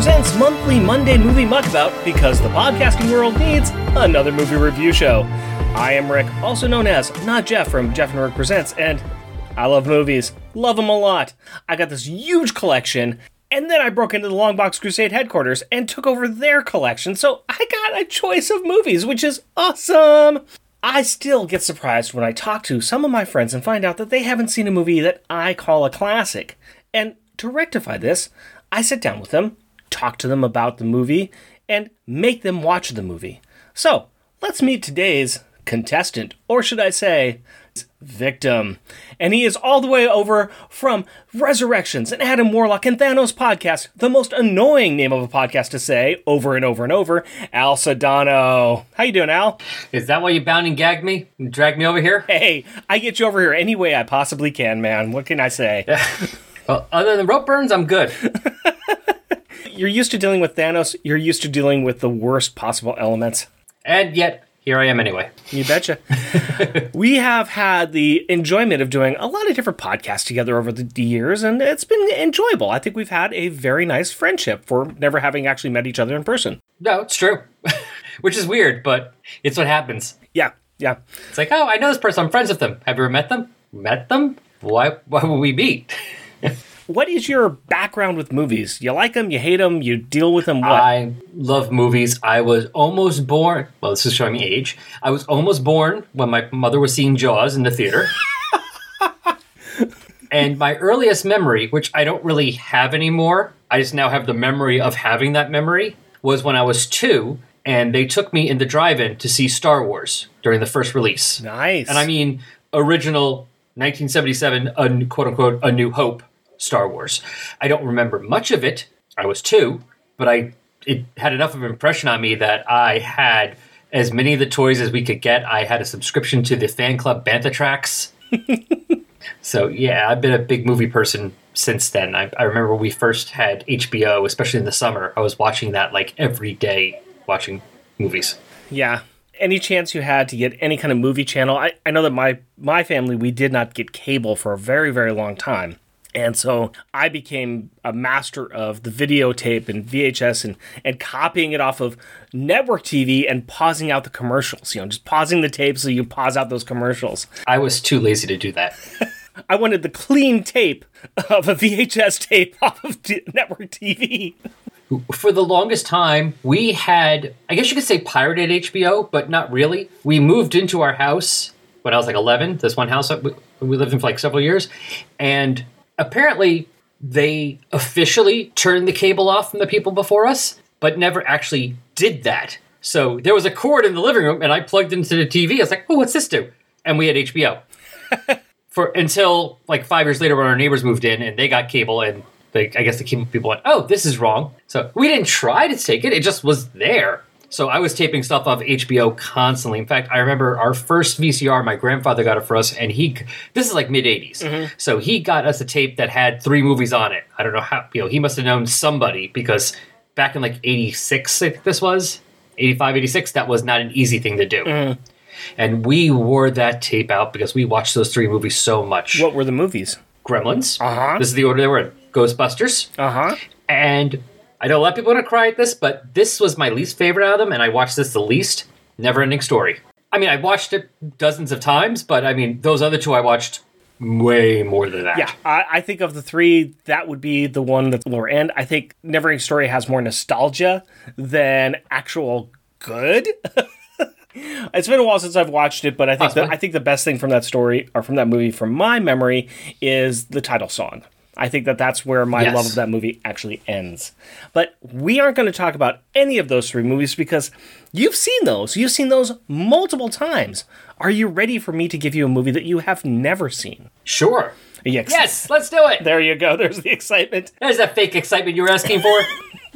[0.00, 3.68] Presents monthly Monday Movie Muckabout because the podcasting world needs
[3.98, 5.24] another movie review show.
[5.74, 9.02] I am Rick, also known as Not Jeff from Jeff and Rick Presents, and
[9.58, 10.32] I love movies.
[10.54, 11.34] Love them a lot.
[11.68, 13.18] I got this huge collection,
[13.50, 17.42] and then I broke into the Longbox Crusade headquarters and took over their collection, so
[17.50, 20.46] I got a choice of movies, which is awesome.
[20.82, 23.98] I still get surprised when I talk to some of my friends and find out
[23.98, 26.58] that they haven't seen a movie that I call a classic.
[26.94, 28.30] And to rectify this,
[28.72, 29.58] I sit down with them,
[29.90, 31.30] talk to them about the movie,
[31.68, 33.40] and make them watch the movie.
[33.74, 34.06] So,
[34.40, 37.40] let's meet today's contestant, or should I say,
[38.00, 38.78] victim.
[39.18, 43.88] And he is all the way over from Resurrections and Adam Warlock and Thanos podcast,
[43.94, 47.76] the most annoying name of a podcast to say over and over and over, Al
[47.76, 48.84] Sedano.
[48.94, 49.60] How you doing, Al?
[49.92, 52.24] Is that why you bound and gagged me and dragged me over here?
[52.26, 55.12] Hey, I get you over here any way I possibly can, man.
[55.12, 55.84] What can I say?
[56.68, 58.12] Well, other than rope burns, I'm good.
[59.80, 63.46] You're used to dealing with Thanos, you're used to dealing with the worst possible elements.
[63.82, 65.30] And yet, here I am anyway.
[65.48, 65.96] You betcha.
[66.92, 71.02] we have had the enjoyment of doing a lot of different podcasts together over the
[71.02, 72.68] years, and it's been enjoyable.
[72.68, 76.14] I think we've had a very nice friendship for never having actually met each other
[76.14, 76.60] in person.
[76.78, 77.38] No, it's true.
[78.20, 80.18] Which is weird, but it's what happens.
[80.34, 80.96] Yeah, yeah.
[81.30, 82.26] It's like, oh, I know this person.
[82.26, 82.82] I'm friends with them.
[82.84, 83.54] Have you ever met them?
[83.72, 84.36] Met them?
[84.60, 84.98] Why?
[85.06, 85.90] Why would we meet?
[86.92, 88.80] What is your background with movies?
[88.80, 89.30] You like them?
[89.30, 89.80] You hate them?
[89.80, 90.60] You deal with them?
[90.60, 90.72] What?
[90.72, 92.18] I love movies.
[92.20, 93.68] I was almost born.
[93.80, 94.76] Well, this is showing me age.
[95.00, 98.08] I was almost born when my mother was seeing Jaws in the theater.
[100.32, 104.34] and my earliest memory, which I don't really have anymore, I just now have the
[104.34, 108.58] memory of having that memory, was when I was two and they took me in
[108.58, 111.40] the drive in to see Star Wars during the first release.
[111.40, 111.88] nice.
[111.88, 116.24] And I mean, original 1977, a, quote unquote, A New Hope
[116.60, 117.22] Star Wars.
[117.60, 118.86] I don't remember much of it.
[119.16, 119.80] I was two,
[120.16, 120.52] but I
[120.86, 123.56] it had enough of an impression on me that I had
[123.92, 125.44] as many of the toys as we could get.
[125.44, 128.12] I had a subscription to the fan club Bantha Tracks.
[129.42, 132.14] so yeah, I've been a big movie person since then.
[132.14, 135.12] I, I remember we first had HBO, especially in the summer.
[135.16, 137.62] I was watching that like every day, watching
[137.98, 138.38] movies.
[138.70, 139.00] Yeah.
[139.38, 141.56] Any chance you had to get any kind of movie channel?
[141.56, 144.90] I, I know that my my family we did not get cable for a very
[144.90, 145.76] very long time.
[146.14, 151.60] And so I became a master of the videotape and VHS and, and copying it
[151.60, 151.96] off of
[152.32, 154.74] network TV and pausing out the commercials.
[154.74, 157.26] You know, just pausing the tape so you pause out those commercials.
[157.46, 158.76] I was too lazy to do that.
[159.48, 160.84] I wanted the clean tape
[161.30, 164.34] of a VHS tape off of t- network TV.
[165.14, 169.50] for the longest time, we had, I guess you could say pirated HBO, but not
[169.52, 169.88] really.
[170.02, 171.52] We moved into our house
[171.82, 173.10] when I was like 11, this one house
[173.60, 174.68] we lived in for like several years.
[175.18, 175.64] And
[176.00, 176.68] apparently,
[177.00, 182.24] they officially turned the cable off from the people before us, but never actually did
[182.24, 182.58] that.
[182.80, 185.58] So there was a cord in the living room, and I plugged into the TV.
[185.58, 186.50] I was like, oh, what's this do?
[186.84, 187.60] And we had HBO.
[188.70, 192.00] for until like five years later when our neighbors moved in and they got cable
[192.00, 192.22] and
[192.52, 194.54] they, I guess the cable people went, oh, this is wrong.
[194.66, 197.22] So we didn't try to take it; it just was there.
[197.50, 199.80] So I was taping stuff off HBO constantly.
[199.80, 201.64] In fact, I remember our first VCR.
[201.64, 203.16] My grandfather got it for us, and he
[203.54, 204.70] this is like mid '80s.
[204.78, 207.24] So he got us a tape that had three movies on it.
[207.36, 209.74] I don't know how you know he must have known somebody because
[210.14, 212.20] back in like '86, I think this was
[212.58, 213.32] 85, 86.
[213.32, 214.96] That was not an easy thing to do.
[215.56, 219.20] And we wore that tape out because we watched those three movies so much.
[219.20, 219.98] What were the movies?
[220.24, 220.80] Gremlins.
[220.80, 221.18] Uh-huh.
[221.18, 221.92] This is the order they were in.
[222.12, 222.88] Ghostbusters.
[222.98, 223.36] Uh huh.
[223.68, 224.22] And
[224.60, 226.68] I know a lot of people are to cry at this, but this was my
[226.68, 228.64] least favorite out of them, and I watched this the least.
[228.98, 229.80] Never Ending Story.
[230.12, 233.20] I mean, I watched it dozens of times, but I mean, those other two I
[233.20, 233.62] watched
[233.98, 235.16] way more than that.
[235.16, 238.52] Yeah, I, I think of the three, that would be the one that's lower end.
[238.56, 240.84] I think Neverending Story has more nostalgia
[241.16, 243.28] than actual good.
[244.34, 246.80] it's been a while since I've watched it, but I think the, I think the
[246.80, 249.48] best thing from that story or from that movie, from my memory,
[249.80, 251.02] is the title song.
[251.40, 252.54] I think that that's where my Yes.
[252.54, 254.12] love of that movie actually ends.
[254.52, 257.50] But we aren't going to talk about any of those three movies because
[257.92, 258.76] you've seen those.
[258.76, 260.64] You've seen those multiple times.
[260.98, 263.90] Are you ready for me to give you a movie that you have never seen?
[264.04, 264.52] Sure.
[264.86, 266.04] Ex- Yes, let's do it.
[266.04, 266.56] There you go.
[266.58, 267.52] There's the excitement.
[267.60, 269.20] There's that fake excitement you were asking for.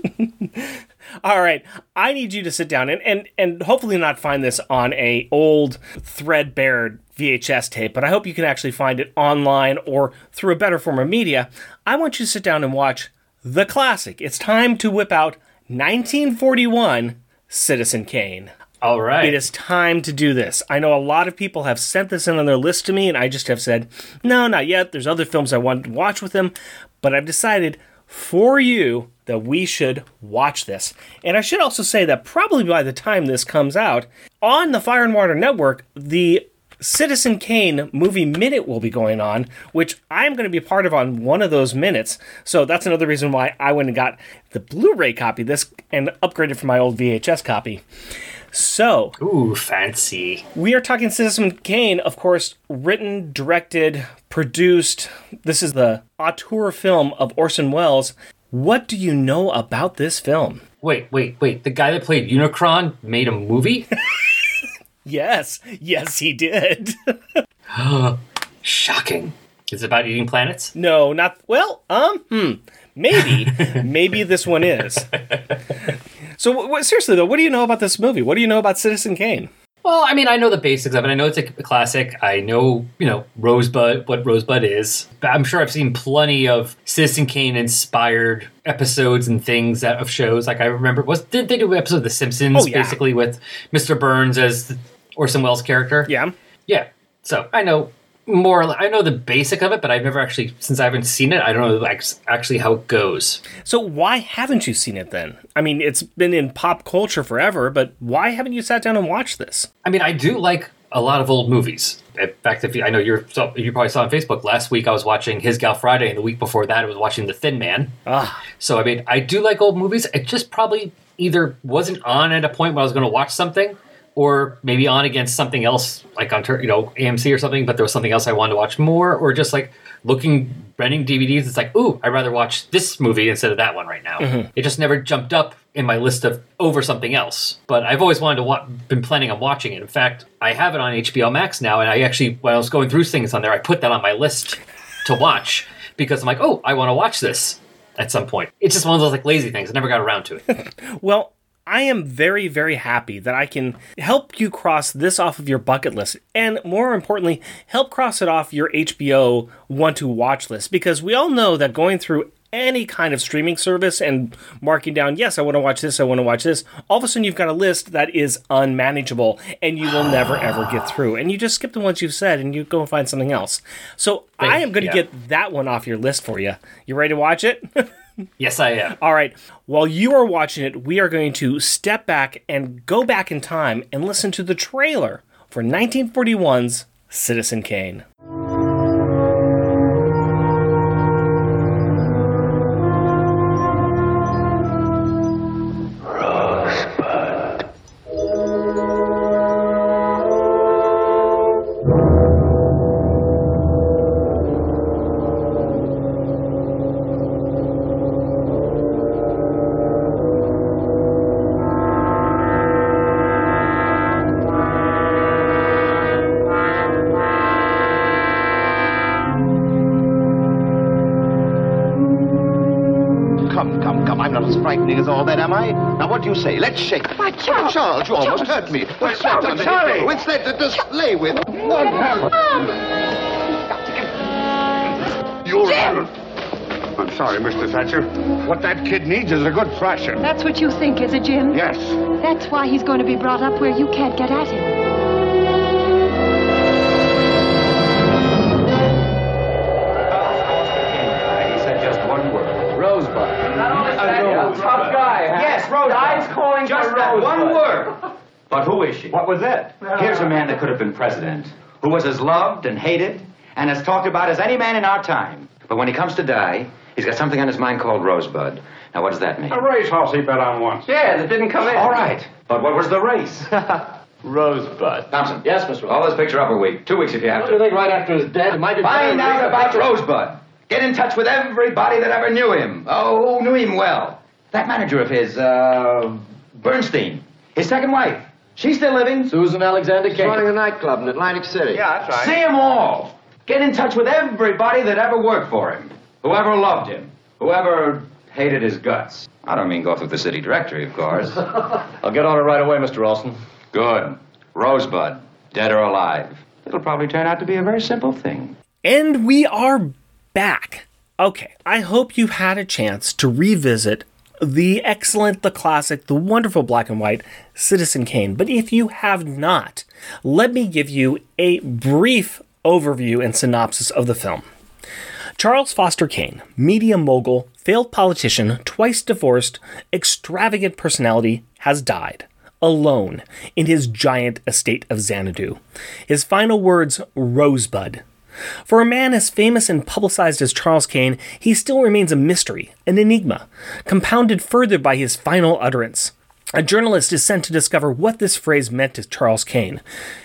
[1.25, 1.65] All right,
[1.97, 5.29] I need you to sit down and and and hopefully not find this on a
[5.31, 10.53] old threadbare VHS tape, but I hope you can actually find it online or through
[10.53, 11.49] a better form of media.
[11.87, 13.11] I want you to sit down and watch
[13.45, 14.21] the classic.
[14.21, 15.37] It's time to whip out
[15.69, 18.51] 1941 Citizen Kane.
[18.83, 19.25] All right.
[19.25, 20.63] It is time to do this.
[20.69, 23.09] I know a lot of people have sent this in on their list to me,
[23.09, 23.89] and I just have said,
[24.23, 24.93] no, not yet.
[24.93, 26.53] There's other films I want to watch with them,
[27.01, 30.93] but I've decided for you that we should watch this.
[31.23, 34.07] And I should also say that probably by the time this comes out,
[34.43, 36.47] on the Fire and Water Network, the
[36.85, 40.93] Citizen Kane movie minute will be going on, which I'm going to be part of
[40.93, 42.19] on one of those minutes.
[42.45, 44.19] So that's another reason why I went and got
[44.51, 47.81] the Blu ray copy this and upgraded from my old VHS copy.
[48.53, 50.45] So, Ooh, fancy.
[50.55, 55.09] we are talking Citizen Kane, of course, written, directed, produced.
[55.43, 58.13] This is the auteur film of Orson Welles.
[58.51, 60.61] What do you know about this film?
[60.83, 61.65] Wait, wait, wait.
[61.65, 63.89] The guy that played Unicron made a movie?
[65.05, 66.95] Yes, yes, he did.
[68.63, 69.33] Shocking.
[69.73, 70.75] Is it about eating planets?
[70.75, 71.83] no, not well.
[71.91, 72.53] Um, hmm,
[72.95, 73.47] maybe,
[73.83, 74.97] maybe this one is.
[76.37, 78.23] So, seriously though, what do you know about this movie?
[78.23, 79.49] What do you know about Citizen Kane?
[79.83, 81.09] Well, I mean, I know the basics of it.
[81.09, 82.15] I know it's a classic.
[82.23, 85.09] I know, you know, Rosebud, what Rosebud is.
[85.21, 90.09] But I'm sure I've seen plenty of Citizen Kane inspired episodes and things that, of
[90.09, 90.47] shows.
[90.47, 92.81] Like I remember, was did they do an episode of The Simpsons Oh, yeah.
[92.83, 93.39] basically with
[93.75, 93.99] Mr.
[93.99, 94.75] Burns as
[95.17, 96.07] Orson Welles' character?
[96.09, 96.33] Yeah.
[96.67, 96.89] Yeah.
[97.23, 97.91] So I know
[98.27, 98.63] more.
[98.65, 101.43] I know the basic of it, but I've never actually, since I haven't seen it,
[101.43, 103.43] I don't know like actually how it goes.
[103.65, 105.37] So why haven't you seen it then?
[105.55, 109.09] I mean, it's been in pop culture forever, but why haven't you sat down and
[109.09, 109.69] watched this?
[109.85, 112.01] I mean, I do like a lot of old movies.
[112.19, 113.27] In fact, if you, I know you're,
[113.57, 116.23] you probably saw on Facebook last week, I was watching His Gal Friday, and the
[116.23, 117.91] week before that, I was watching The Thin Man.
[118.07, 120.07] Ah, So, I mean, I do like old movies.
[120.15, 123.31] It just probably either wasn't on at a point when I was going to watch
[123.35, 123.77] something,
[124.15, 127.67] or maybe on against something else, like on you know AMC or something.
[127.67, 129.73] But there was something else I wanted to watch more, or just like
[130.05, 131.47] looking renting DVDs.
[131.47, 134.19] It's like, ooh, I'd rather watch this movie instead of that one right now.
[134.19, 134.51] Mm-hmm.
[134.55, 137.59] It just never jumped up in my list of over something else.
[137.67, 139.83] But I've always wanted to wa- been planning on watching it.
[139.83, 142.71] In fact, I have it on HBO Max now, and I actually when I was
[142.71, 144.59] going through things on there, I put that on my list
[145.07, 145.67] to watch
[145.97, 147.61] because I'm like, oh, I want to watch this
[147.99, 148.51] at some point.
[148.61, 149.71] It's just one of those like lazy things.
[149.71, 150.75] I never got around to it.
[151.03, 151.33] well,
[151.67, 155.59] I am very, very happy that I can help you cross this off of your
[155.59, 160.71] bucket list, and more importantly, help cross it off your HBO want to watch list
[160.71, 165.17] because we all know that going through any kind of streaming service and marking down,
[165.17, 167.25] yes, I want to watch this, I want to watch this, all of a sudden
[167.25, 171.17] you've got a list that is unmanageable and you will never ever get through.
[171.17, 173.61] And you just skip the ones you've said and you go and find something else.
[173.97, 175.03] So I am going to yeah.
[175.03, 176.55] get that one off your list for you.
[176.87, 177.65] You ready to watch it?
[178.39, 178.97] yes, I am.
[179.03, 179.35] All right.
[179.67, 183.41] While you are watching it, we are going to step back and go back in
[183.41, 188.05] time and listen to the trailer for 1941's Citizen Kane.
[226.25, 226.59] Do you say?
[226.59, 227.07] Let's shake.
[227.19, 228.87] Why, Charles, Charles you almost hurt me.
[228.99, 230.01] What's that under Charlie!
[230.01, 230.11] here?
[230.11, 231.37] It's that to just lay with.
[235.47, 235.73] You're...
[236.97, 237.71] I'm sorry, Mr.
[237.71, 238.03] Thatcher.
[238.47, 240.23] What that kid needs is a good thrashing.
[240.23, 241.53] That's what you think, is it, Jim?
[241.55, 241.77] Yes.
[242.23, 244.54] That's why he's going to be brought up where you can't get at him.
[256.69, 257.55] Guy's calling Just that Rosebud.
[257.55, 258.13] one word.
[258.51, 259.11] But who is she?
[259.11, 259.75] What was that?
[259.99, 261.47] Here's a man that could have been president,
[261.83, 263.21] who was as loved and hated
[263.57, 265.49] and as talked about as any man in our time.
[265.67, 268.63] But when he comes to die, he's got something on his mind called Rosebud.
[268.95, 269.51] Now, what does that mean?
[269.51, 270.85] A racehorse he bet on once.
[270.87, 271.75] Yeah, that didn't come in.
[271.77, 272.25] All right.
[272.47, 273.45] But what was the race?
[274.23, 275.11] Rosebud.
[275.11, 275.43] Thompson.
[275.45, 275.89] Yes, Mr.
[275.89, 276.87] Hold this picture up a week.
[276.87, 277.65] Two weeks if you have What do you to.
[277.65, 278.55] think right after his death?
[278.55, 280.39] It might be Find out about Rosebud.
[280.69, 282.87] Get in touch with everybody that ever knew him.
[282.89, 284.21] Oh, who knew him well.
[284.53, 286.17] That manager of his, uh,
[286.55, 287.23] Bernstein.
[287.55, 288.25] His second wife.
[288.57, 289.29] She's still living.
[289.29, 290.29] Susan Alexander King.
[290.29, 291.73] Running a nightclub in Atlantic City.
[291.73, 292.25] Yeah, that's right.
[292.27, 293.19] See them all.
[293.47, 295.91] Get in touch with everybody that ever worked for him,
[296.23, 299.29] whoever loved him, whoever hated his guts.
[299.45, 301.31] I don't mean go through the city directory, of course.
[301.37, 303.07] I'll get on it right away, Mr.
[303.07, 303.35] Olson.
[303.73, 304.17] Good.
[304.55, 305.21] Rosebud,
[305.53, 306.39] dead or alive.
[306.65, 308.57] It'll probably turn out to be a very simple thing.
[308.83, 309.91] And we are
[310.33, 310.87] back.
[311.19, 314.05] Okay, I hope you've had a chance to revisit
[314.45, 317.23] the excellent, the classic, the wonderful black and white
[317.55, 318.35] Citizen Kane.
[318.35, 319.85] But if you have not,
[320.23, 324.43] let me give you a brief overview and synopsis of the film.
[325.37, 329.59] Charles Foster Kane, media mogul, failed politician, twice divorced,
[329.93, 332.27] extravagant personality, has died
[332.63, 333.23] alone
[333.55, 335.59] in his giant estate of Xanadu.
[336.07, 338.03] His final words Rosebud.
[338.65, 342.75] For a man as famous and publicized as Charles Kane, he still remains a mystery,
[342.87, 343.49] an enigma,
[343.85, 346.13] compounded further by his final utterance.
[346.57, 349.81] A journalist is sent to discover what this phrase meant to Charles Kane.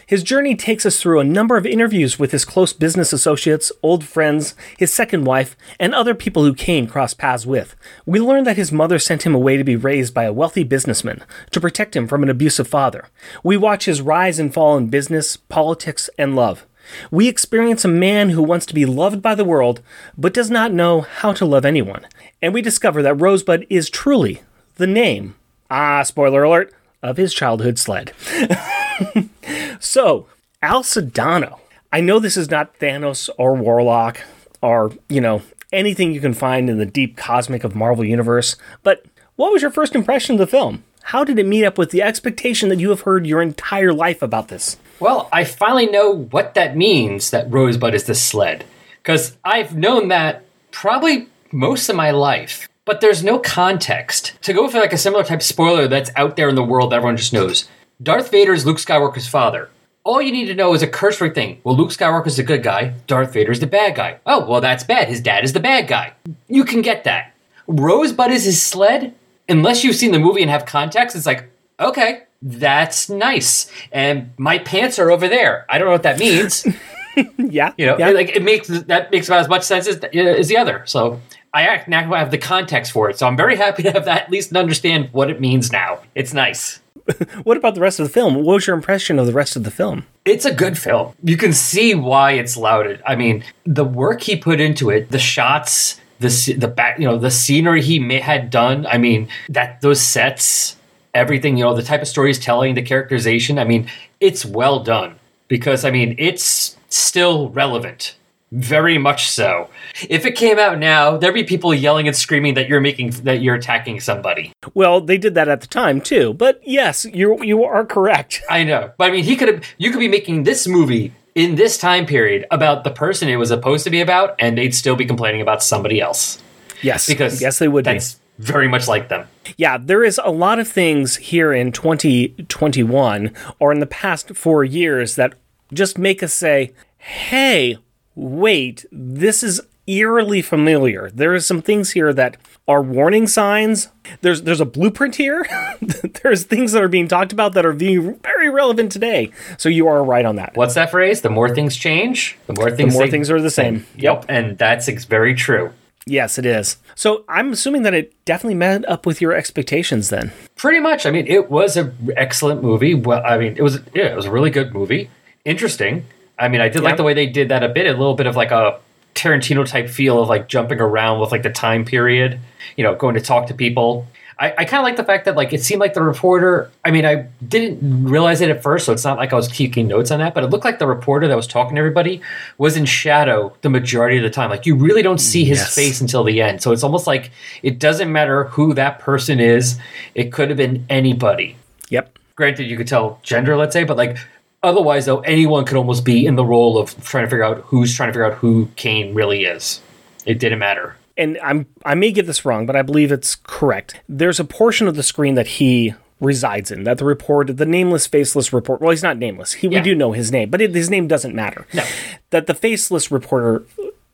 [0.06, 4.04] His journey takes us through a number of interviews with his close business associates, old
[4.04, 7.76] friends, his second wife, and other people who Kane crossed paths with.
[8.06, 11.24] We learn that his mother sent him away to be raised by a wealthy businessman
[11.50, 13.08] to protect him from an abusive father.
[13.44, 16.64] We watch his rise and fall in business, politics, and love.
[17.12, 19.82] We experience a man who wants to be loved by the world,
[20.18, 22.06] but does not know how to love anyone.
[22.42, 24.42] And we discover that Rosebud is truly
[24.76, 25.36] the name
[25.70, 28.14] ah, spoiler alert, of his childhood sled.
[29.80, 30.28] so,
[30.62, 31.60] Al Sedano.
[31.92, 34.22] I know this is not Thanos or Warlock
[34.62, 35.42] or, you know,
[35.72, 39.06] anything you can find in the deep cosmic of Marvel Universe, but
[39.36, 40.84] what was your first impression of the film?
[41.04, 44.22] How did it meet up with the expectation that you have heard your entire life
[44.22, 44.78] about this?
[45.00, 48.66] Well, I finally know what that means that Rosebud is the sled.
[49.02, 52.68] Because I've known that probably most of my life.
[52.84, 54.34] But there's no context.
[54.42, 56.98] To go for like a similar type spoiler that's out there in the world that
[56.98, 57.70] everyone just knows.
[58.02, 59.70] Darth Vader is Luke Skywalker's father.
[60.04, 61.62] All you need to know is a cursory thing.
[61.64, 64.20] Well, Luke Skywalker's the good guy, Darth Vader's the bad guy.
[64.26, 65.08] Oh, well, that's bad.
[65.08, 66.14] His dad is the bad guy.
[66.48, 67.34] You can get that.
[67.68, 69.14] Rosebud is his sled?
[69.48, 73.72] Unless you've seen the movie and have context, it's like, okay, that's nice.
[73.92, 75.66] And my pants are over there.
[75.70, 76.66] I don't know what that means.
[77.38, 77.74] yeah.
[77.78, 78.10] You know, yeah.
[78.10, 80.84] like it makes that makes about as much sense as, uh, as the other.
[80.86, 81.22] So
[81.54, 83.18] I act now I have the context for it.
[83.18, 86.02] So I'm very happy to have that at least understand what it means now.
[86.16, 86.82] It's nice.
[87.44, 88.36] what about the rest of the film?
[88.36, 90.06] What was your impression of the rest of the film?
[90.26, 91.14] It's a good film.
[91.24, 93.02] You can see why it's lauded.
[93.06, 97.18] I mean, the work he put into it, the shots, the the back, you know,
[97.18, 98.86] the scenery he may, had done.
[98.86, 100.76] I mean, that those sets,
[101.20, 103.60] everything, you know, the type of story he's telling, the characterization.
[103.60, 108.16] I mean, it's well done because I mean, it's still relevant.
[108.52, 109.70] Very much so.
[110.10, 113.42] If it came out now, there'd be people yelling and screaming that you're making that
[113.42, 114.54] you're attacking somebody.
[114.74, 116.34] Well, they did that at the time too.
[116.34, 118.42] But yes, you you are correct.
[118.50, 118.92] I know.
[118.98, 122.08] But I mean, he could have you could be making this movie in this time
[122.08, 125.42] period about the person it was supposed to be about and they'd still be complaining
[125.42, 126.42] about somebody else.
[126.82, 127.08] Yes.
[127.08, 128.22] Because yes they would that's be.
[128.40, 129.28] Very much like them.
[129.58, 134.64] Yeah, there is a lot of things here in 2021 or in the past 4
[134.64, 135.34] years that
[135.72, 137.78] just make us say, "Hey,
[138.16, 141.10] wait, this is eerily familiar.
[141.14, 143.90] There are some things here that are warning signs.
[144.22, 145.46] There's there's a blueprint here.
[146.24, 149.32] there's things that are being talked about that are being very relevant today.
[149.58, 150.56] So you are right on that.
[150.56, 151.22] What's that phrase?
[151.22, 153.86] The more things change, the more things the more things are the same.
[153.98, 155.74] Yep, and that's very true.
[156.10, 156.78] Yes, it is.
[156.96, 160.32] So I'm assuming that it definitely met up with your expectations then.
[160.56, 161.06] Pretty much.
[161.06, 162.96] I mean, it was an excellent movie.
[162.96, 165.10] Well, I mean, it was yeah, it was a really good movie.
[165.46, 166.06] Interesting.
[166.38, 166.90] I mean, I did Yeah.
[166.90, 168.80] like the way they did that a bit, a little bit of like a
[169.16, 172.40] Tarantino type feel of like jumping around with like the time period,
[172.78, 174.08] you know, going to talk to people.
[174.42, 176.72] I, I kind of like the fact that like it seemed like the reporter.
[176.86, 179.88] I mean, I didn't realize it at first, so it's not like I was keeping
[179.88, 180.34] notes on that.
[180.34, 182.22] But it looked like the reporter that was talking to everybody
[182.58, 184.50] was in shadow the majority of the time.
[184.50, 185.76] Like you really don't see his Yes.
[185.76, 186.62] face until the end.
[186.62, 187.32] So it's almost like
[187.64, 189.78] it doesn't matter who that person is.
[190.16, 191.58] It could have been anybody
[191.90, 192.18] Yep.
[192.36, 194.16] granted you could tell gender let's say but like
[194.64, 197.94] otherwise though anyone could almost be in the role of trying to figure out who's
[197.96, 199.82] trying to figure out who kane really is
[200.26, 204.02] it didn't matter and I'm I may get this wrong, but I believe it's correct.
[204.10, 208.08] There's a portion of the screen that he resides in that the report, the nameless,
[208.08, 208.82] faceless report.
[208.82, 209.54] Well, he's not nameless.
[209.54, 209.80] He, Yeah.
[209.80, 211.66] We do know his name, but it, his name doesn't matter.
[211.74, 211.84] No.
[212.32, 213.64] That the faceless reporter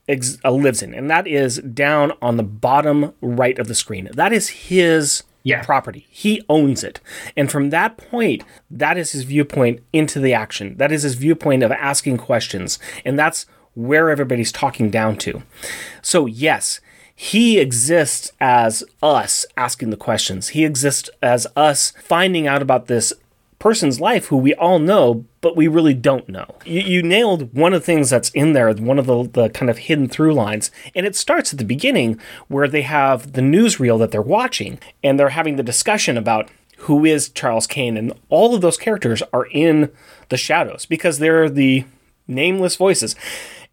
[0.07, 4.09] ex, uh, lives in, and that is down on the bottom right of the screen.
[4.13, 5.63] That is his Yeah.
[5.63, 6.05] property.
[6.09, 6.99] He owns it,
[7.37, 10.75] and from that point, that is his viewpoint into the action.
[10.77, 15.43] That is his viewpoint of asking questions, and that's where everybody's talking down to.
[16.01, 16.79] So yes,
[17.15, 20.49] he exists as us asking the questions.
[20.49, 23.13] He exists as us finding out about this
[23.57, 26.55] person's life who we all know, but we really don't know.
[26.65, 29.69] You, you nailed one of the things that's in there, one of the, the kind
[29.69, 30.71] of hidden through lines.
[30.93, 32.19] And it starts at the beginning
[32.49, 37.05] where they have the newsreel that they're watching and they're having the discussion about who
[37.05, 37.95] is Charles Kane.
[37.95, 39.89] And all of those characters are in
[40.29, 41.85] the shadows because they're the
[42.27, 43.15] nameless voices.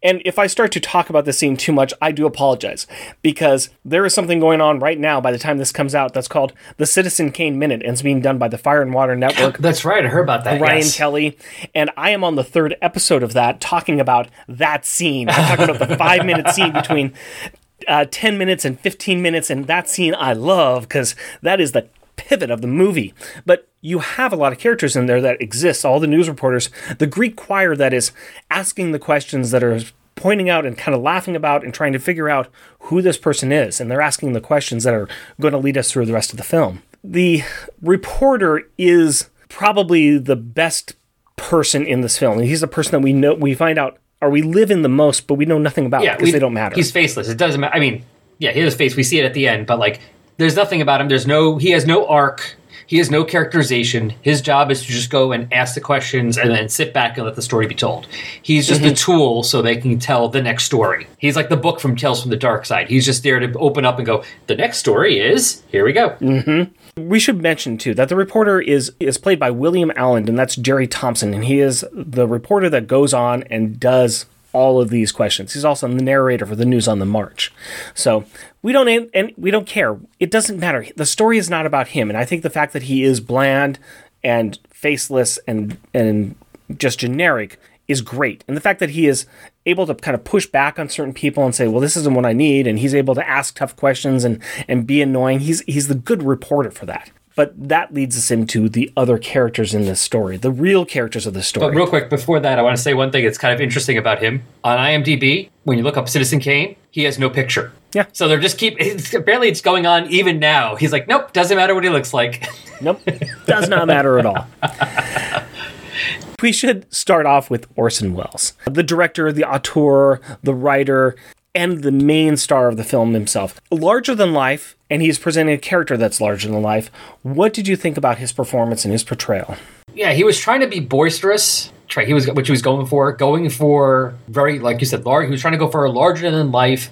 [0.03, 2.85] And if I start to talk about this scene too much, I do apologize
[3.21, 6.27] because there is something going on right now by the time this comes out that's
[6.27, 9.57] called the Citizen Kane Minute and it's being done by the Fire and Water Network.
[9.59, 10.97] that's right i heard about that Ryan yes.
[10.97, 11.37] Kelly,
[11.73, 15.29] and I am on the third episode of that talking about that scene.
[15.29, 17.13] I'm talking about the five minute scene between
[17.87, 21.87] uh, 10 minutes and 15 minutes, and that scene I love because that is the
[22.15, 23.13] pivot of the movie.
[23.45, 26.69] But you have a lot of characters in there that exist, all the news reporters,
[26.99, 28.11] the Greek choir that is
[28.49, 29.79] asking the questions that are
[30.15, 32.47] pointing out and kind of laughing about and trying to figure out
[32.81, 33.81] who this person is.
[33.81, 35.07] And they're asking the questions that are
[35.41, 36.83] going to lead us through the rest of the film.
[37.03, 37.41] The
[37.81, 40.95] reporter is probably the best
[41.35, 42.39] person in this film.
[42.39, 45.27] He's the person that we know, we find out, or we live in the most,
[45.27, 46.75] but we know nothing about yeah, because we- they don't matter.
[46.75, 47.27] He's faceless.
[47.27, 47.75] It doesn't matter.
[47.75, 48.05] I mean,
[48.37, 48.95] yeah, he has a face.
[48.95, 49.99] We see it at the end, but like,
[50.37, 51.07] there's nothing about him.
[51.09, 51.57] There's no.
[51.57, 52.55] He has no arc.
[52.85, 54.09] He has no characterization.
[54.21, 57.25] His job is to just go and ask the questions and then sit back and
[57.25, 58.07] let the story be told.
[58.41, 58.91] He's just Mm-hmm.
[58.91, 61.07] a tool so they can tell the next story.
[61.17, 62.89] He's like the book from Tales from the Dark Side.
[62.89, 66.17] He's just there to open up and go, the next story is, here we go.
[66.97, 70.55] We should mention too that the reporter is is played by William Alland, and that's
[70.57, 75.11] Jerry Thompson, and he is the reporter that goes on and does all of these
[75.11, 75.53] questions.
[75.53, 77.51] He's also the narrator for the news on the march.
[77.93, 78.25] So
[78.61, 79.97] we don't and we don't care.
[80.19, 80.85] It doesn't matter.
[80.95, 83.79] The story is not about him, and I think the fact that he is bland
[84.23, 86.35] and faceless and and
[86.77, 88.43] just generic is great.
[88.47, 89.25] And the fact that he is
[89.65, 92.25] able to kind of push back on certain people and say, "Well, this isn't what
[92.25, 95.39] I need," and he's able to ask tough questions and and be annoying.
[95.39, 97.11] He's he's the good reporter for that.
[97.35, 101.33] But that leads us into the other characters in this story, the real characters of
[101.33, 101.67] the story.
[101.67, 103.97] But real quick, before that, I want to say one thing that's kind of interesting
[103.97, 104.43] about him.
[104.63, 107.71] On IMDb, when you look up Citizen Kane, he has no picture.
[107.93, 108.05] Yeah.
[108.13, 108.75] So they're just keep.
[108.79, 110.75] It's, apparently, it's going on even now.
[110.75, 112.47] He's like, nope, doesn't matter what he looks like.
[112.81, 112.99] Nope,
[113.45, 114.45] does not matter at all.
[116.41, 121.15] We should start off with Orson Welles, the director, the auteur, the writer,
[121.55, 123.59] and the main star of the film himself.
[123.71, 126.89] Larger than life, and he's presenting a character that's larger than life.
[127.21, 129.55] What did you think about his performance and his portrayal?
[129.95, 131.71] yeah, he was trying to be boisterous.
[131.89, 135.25] He was which he was going for, going for very like you said, large.
[135.25, 136.89] He was trying to go for a larger than life.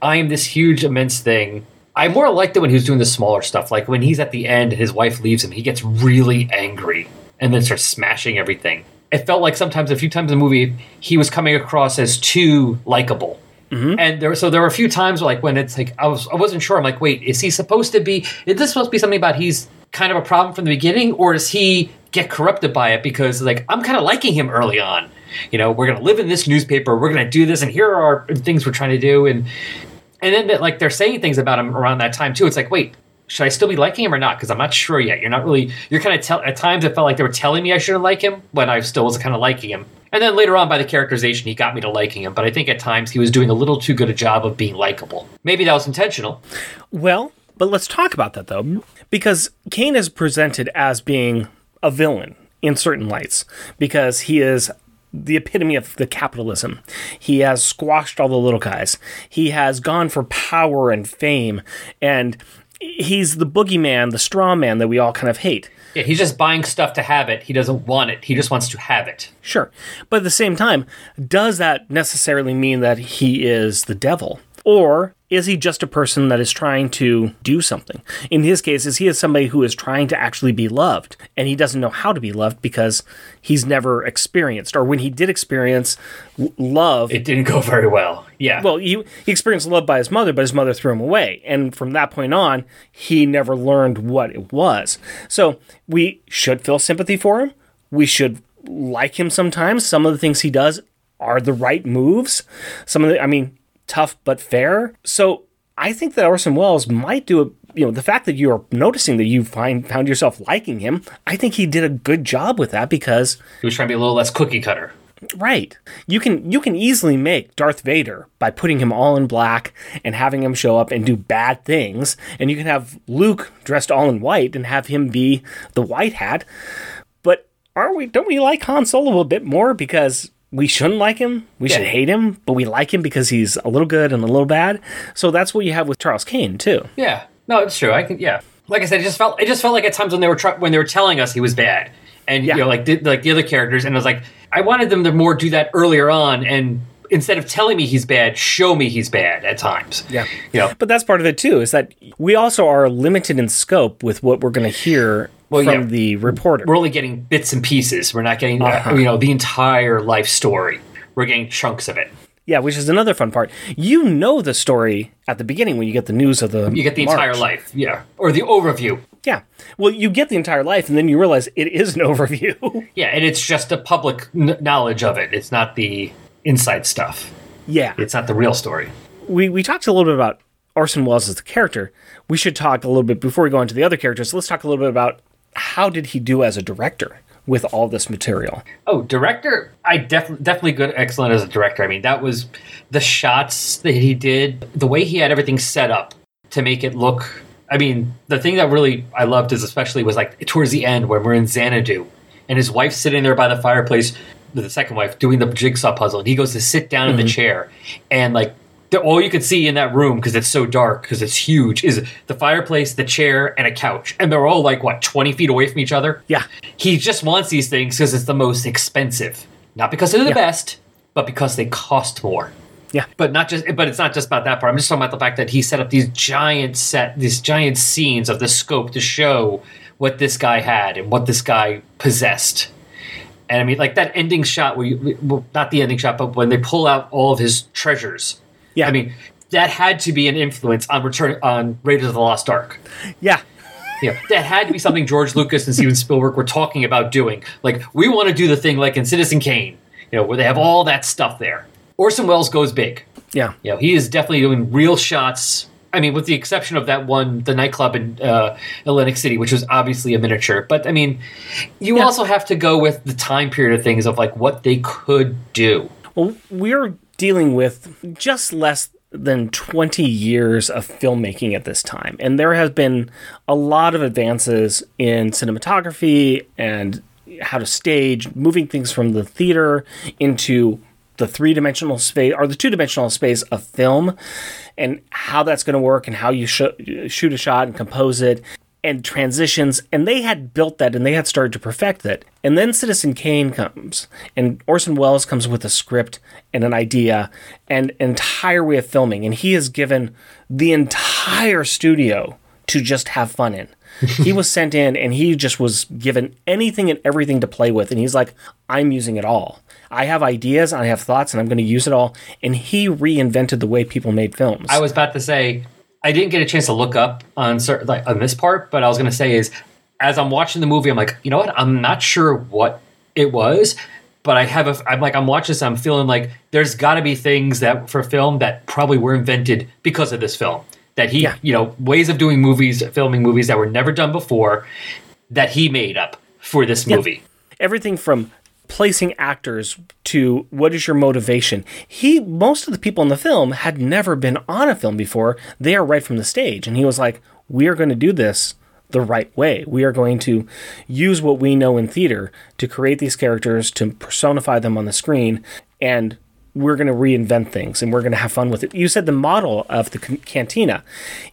[0.00, 1.66] I am this huge, immense thing.
[1.96, 4.30] I more liked it when he was doing the smaller stuff, like when he's at
[4.30, 5.50] the end his wife leaves him.
[5.50, 7.08] He gets really angry
[7.40, 8.84] and then starts smashing everything.
[9.10, 12.18] It felt like sometimes, a few times in the movie, he was coming across as
[12.18, 13.40] too likable.
[13.74, 13.98] Mm-hmm.
[13.98, 16.36] And there, so there were a few times like when it's like I was, I
[16.36, 16.76] wasn't sure.
[16.76, 18.26] I'm like, wait, is he supposed to be?
[18.46, 21.12] Is this supposed to be something about he's kind of a problem from the beginning,
[21.14, 23.02] or does he get corrupted by it?
[23.02, 25.10] Because like I'm kind of liking him early on.
[25.50, 26.96] You know, we're gonna live in this newspaper.
[26.96, 29.46] We're gonna do this, and here are things we're trying to do, and
[30.22, 32.46] and then like they're saying things about him around that time too.
[32.46, 32.94] It's like, wait,
[33.26, 34.36] should I still be liking him or not?
[34.36, 35.20] Because I'm not sure yet.
[35.20, 35.72] You're not really.
[35.90, 36.42] You're kind of tell.
[36.42, 38.80] At times, it felt like they were telling me I shouldn't like him when I
[38.80, 39.86] still was kind of liking him.
[40.14, 42.34] And then later on, by the characterization, he got me to liking him.
[42.34, 44.56] But I think at times he was doing a little too good a job of
[44.56, 45.28] being likable.
[45.42, 46.40] Maybe that was intentional.
[46.92, 51.48] Well, but let's talk about that though, because Kane is presented as being
[51.82, 53.44] a villain in certain lights
[53.76, 54.70] because he is
[55.12, 56.78] the epitome of the capitalism.
[57.18, 58.98] He has squashed all the little guys.
[59.28, 61.60] He has gone for power and fame,
[62.00, 62.36] and
[62.80, 65.70] he's the boogeyman, the straw man that we all kind of hate.
[65.94, 67.42] Yeah, he's just buying stuff to have it.
[67.44, 68.24] He doesn't want it.
[68.24, 69.30] He just wants to have it.
[69.40, 69.70] Sure.
[70.10, 70.86] But at the same time,
[71.26, 74.40] does that necessarily mean that he is the devil?
[74.64, 78.00] Or is he just a person that is trying to do something?
[78.30, 81.46] In his case, is he is somebody who is trying to actually be loved and
[81.46, 83.02] he doesn't know how to be loved because
[83.40, 85.98] he's never experienced, or when he did experience
[86.56, 88.26] love, It didn't go very well.
[88.38, 88.62] Yeah.
[88.62, 91.42] well, he, he experienced love by his mother, but his mother threw him away.
[91.44, 94.98] And from that point on, he never learned what it was.
[95.28, 97.52] So we should feel sympathy for him.
[97.90, 99.86] We should like him sometimes.
[99.86, 100.80] Some of the things he does
[101.20, 102.42] are the right moves.
[102.86, 104.94] Some of the, I mean, tough but fair.
[105.04, 105.44] So
[105.76, 109.16] I think that Orson Welles might do a you know the fact that you're noticing
[109.16, 112.70] that you find found yourself liking him i think he did a good job with
[112.70, 114.92] that because he was trying to be a little less cookie cutter.
[115.36, 115.76] Right.
[116.06, 119.72] You can you can easily make Darth Vader by putting him all in black
[120.04, 123.90] and having him show up and do bad things, and you can have Luke dressed
[123.90, 125.42] all in white and have him be
[125.74, 126.44] the white hat.
[127.22, 131.18] But aren't we don't we like Han Solo a bit more because we shouldn't like
[131.18, 134.22] him, we should hate him, but we like him because he's a little good and
[134.22, 134.80] a little bad.
[135.12, 136.84] So that's what you have with Charles Kane too.
[136.94, 137.90] Yeah, no, it's true.
[137.92, 138.20] I can.
[138.20, 140.28] Yeah, like I said, it just felt it just felt like at times when they
[140.28, 141.90] were when they were telling us he was bad,
[142.28, 142.54] and Yeah.
[142.56, 145.04] you know, like the, like the other characters, and I was like, I wanted them
[145.04, 148.88] to more do that earlier on, and instead of telling me he's bad, show me
[148.88, 150.04] he's bad at times.
[150.08, 150.26] Yeah.
[150.52, 153.48] you know, But that's part of it too, is that we also are limited in
[153.48, 155.86] scope with what we're going to hear Well, from yeah.
[155.86, 156.64] the reporter.
[156.66, 158.14] we're only getting bits and pieces.
[158.14, 160.80] We're not getting uh, you know the entire life story.
[161.14, 162.10] We're getting chunks of it.
[162.46, 163.50] Yeah, which is another fun part.
[163.76, 166.82] You know the story at the beginning when you get the news of the You
[166.82, 167.14] get the march.
[167.14, 169.00] entire life, yeah, or the overview.
[169.24, 169.42] Yeah.
[169.78, 172.86] Well, you get the entire life, and then you realize it is an overview.
[172.94, 175.32] Yeah, and it's just the public kn- knowledge of it.
[175.32, 176.12] It's not the
[176.44, 177.32] inside stuff.
[177.66, 177.94] yeah.
[177.98, 178.90] It's not the real story.
[179.28, 180.40] we we talked a little bit about
[180.76, 181.92] Orson Welles as the character.
[182.28, 184.34] We should talk a little bit before we go into the other characters.
[184.34, 185.20] Let's talk a little bit about
[185.56, 188.62] how did he do as a director with all this material.
[188.86, 189.70] Oh, director!
[189.84, 191.82] I def- definitely good, excellent as a director.
[191.84, 192.46] I mean, that was
[192.90, 196.12] the shots that he did, the way he had everything set up
[196.50, 197.42] to make it look.
[197.74, 201.08] I mean, the thing that really I loved is especially was like towards the end
[201.08, 202.06] when we're in Xanadu,
[202.48, 204.16] and his wife's sitting there by the fireplace,
[204.54, 207.22] the second wife doing the jigsaw puzzle, and he goes to sit down in the
[207.22, 207.30] mm-hmm.
[207.30, 207.72] chair,
[208.12, 208.54] and like
[209.02, 212.06] all you could see in that room because it's so dark because it's huge is
[212.28, 215.66] the fireplace, the chair, and a couch, and they're all like what twenty feet away
[215.66, 216.22] from each other.
[216.28, 216.44] Yeah.
[216.76, 220.34] He just wants these things because it's the most expensive, not because they're the Yeah.
[220.34, 220.78] best,
[221.12, 222.52] but because they cost more.
[222.94, 223.06] Yeah.
[223.16, 224.70] But not just, but it's not just about that part.
[224.70, 227.76] I'm just talking about the fact that he set up these giant set, these giant
[227.76, 229.62] scenes of the scope to show
[229.98, 232.70] what this guy had and what this guy possessed.
[233.50, 236.36] And I mean, like that ending shot where you, well, not the ending shot, but
[236.36, 238.40] when they pull out all of his treasures.
[238.76, 238.86] Yeah.
[238.86, 239.12] I mean,
[239.50, 242.78] that had to be an influence on Return on Raiders of the Lost Ark.
[243.20, 243.40] Yeah.
[244.02, 247.42] Yeah, that had to be something George Lucas and Steven Spielberg were talking about doing.
[247.62, 249.78] Like, we want to do the thing like in Citizen Kane,
[250.12, 251.66] you know, where they have all that stuff there.
[251.96, 253.04] Orson Welles goes big.
[253.32, 253.54] Yeah.
[253.62, 255.68] You know, he is definitely doing real shots.
[255.92, 259.52] I mean, with the exception of that one, the nightclub in uh, Atlantic City, which
[259.52, 260.66] was obviously a miniature.
[260.68, 261.20] But I mean,
[261.78, 262.04] you Yeah.
[262.04, 265.36] also have to go with the time period of things of like what they could
[265.52, 265.88] do.
[266.16, 272.16] Well, we're dealing with just less than 20 years of filmmaking at this time.
[272.18, 273.08] And there has been
[273.46, 277.00] a lot of advances in cinematography and
[277.40, 279.84] how to stage, moving things from the theater
[280.18, 280.80] into
[281.16, 284.16] the three dimensional space or the two dimensional space of film
[284.76, 286.62] and how that's going to work and how you sh-
[287.06, 288.42] shoot a shot and compose it
[288.82, 292.24] and transitions and they had built that and they had started to perfect that.
[292.42, 296.20] And then citizen kane comes and orson welles comes with a script
[296.52, 297.30] and an idea
[297.66, 300.14] and an entire way of filming and he has given
[300.50, 303.68] the entire studio to just have fun in.
[304.00, 307.92] He was sent in and he just was given anything and everything to play with
[307.92, 308.34] and he's like
[308.68, 309.60] i'm using it all
[309.94, 312.88] i have ideas i have thoughts and i'm going to use it all and he
[312.88, 315.64] reinvented the way people made films I was about to say
[316.02, 318.82] I didn't get a chance to look up on certain like on this part, but
[318.82, 319.50] I was going to say is
[320.00, 321.58] as I'm watching the movie, I'm like, you know what?
[321.58, 322.82] I'm not sure what
[323.14, 323.74] it was,
[324.22, 324.76] but I have a.
[324.86, 325.62] I'm like, I'm watching this.
[325.62, 329.66] I'm feeling like there's got to be things that for film that probably were invented
[329.82, 330.60] because of this film.
[330.96, 331.36] That he, Yeah.
[331.40, 334.66] you know, ways of doing movies, filming movies that were never done before,
[335.30, 337.22] that he made up for this movie.
[337.58, 338.30] everything from
[338.74, 341.64] placing actors to what is your motivation.
[341.86, 345.36] He most of the people in the film had never been on a film before.
[345.60, 348.12] They are right from the stage and he was like, "We are going to do
[348.12, 348.56] this
[348.90, 349.64] the right way.
[349.68, 350.48] We are going to
[350.88, 354.92] use what we know in theater to create these characters, to personify them on the
[354.92, 355.44] screen
[355.80, 356.18] and
[356.54, 358.74] we're going to reinvent things and we're going to have fun with it.
[358.74, 360.84] You said the model of the cantina.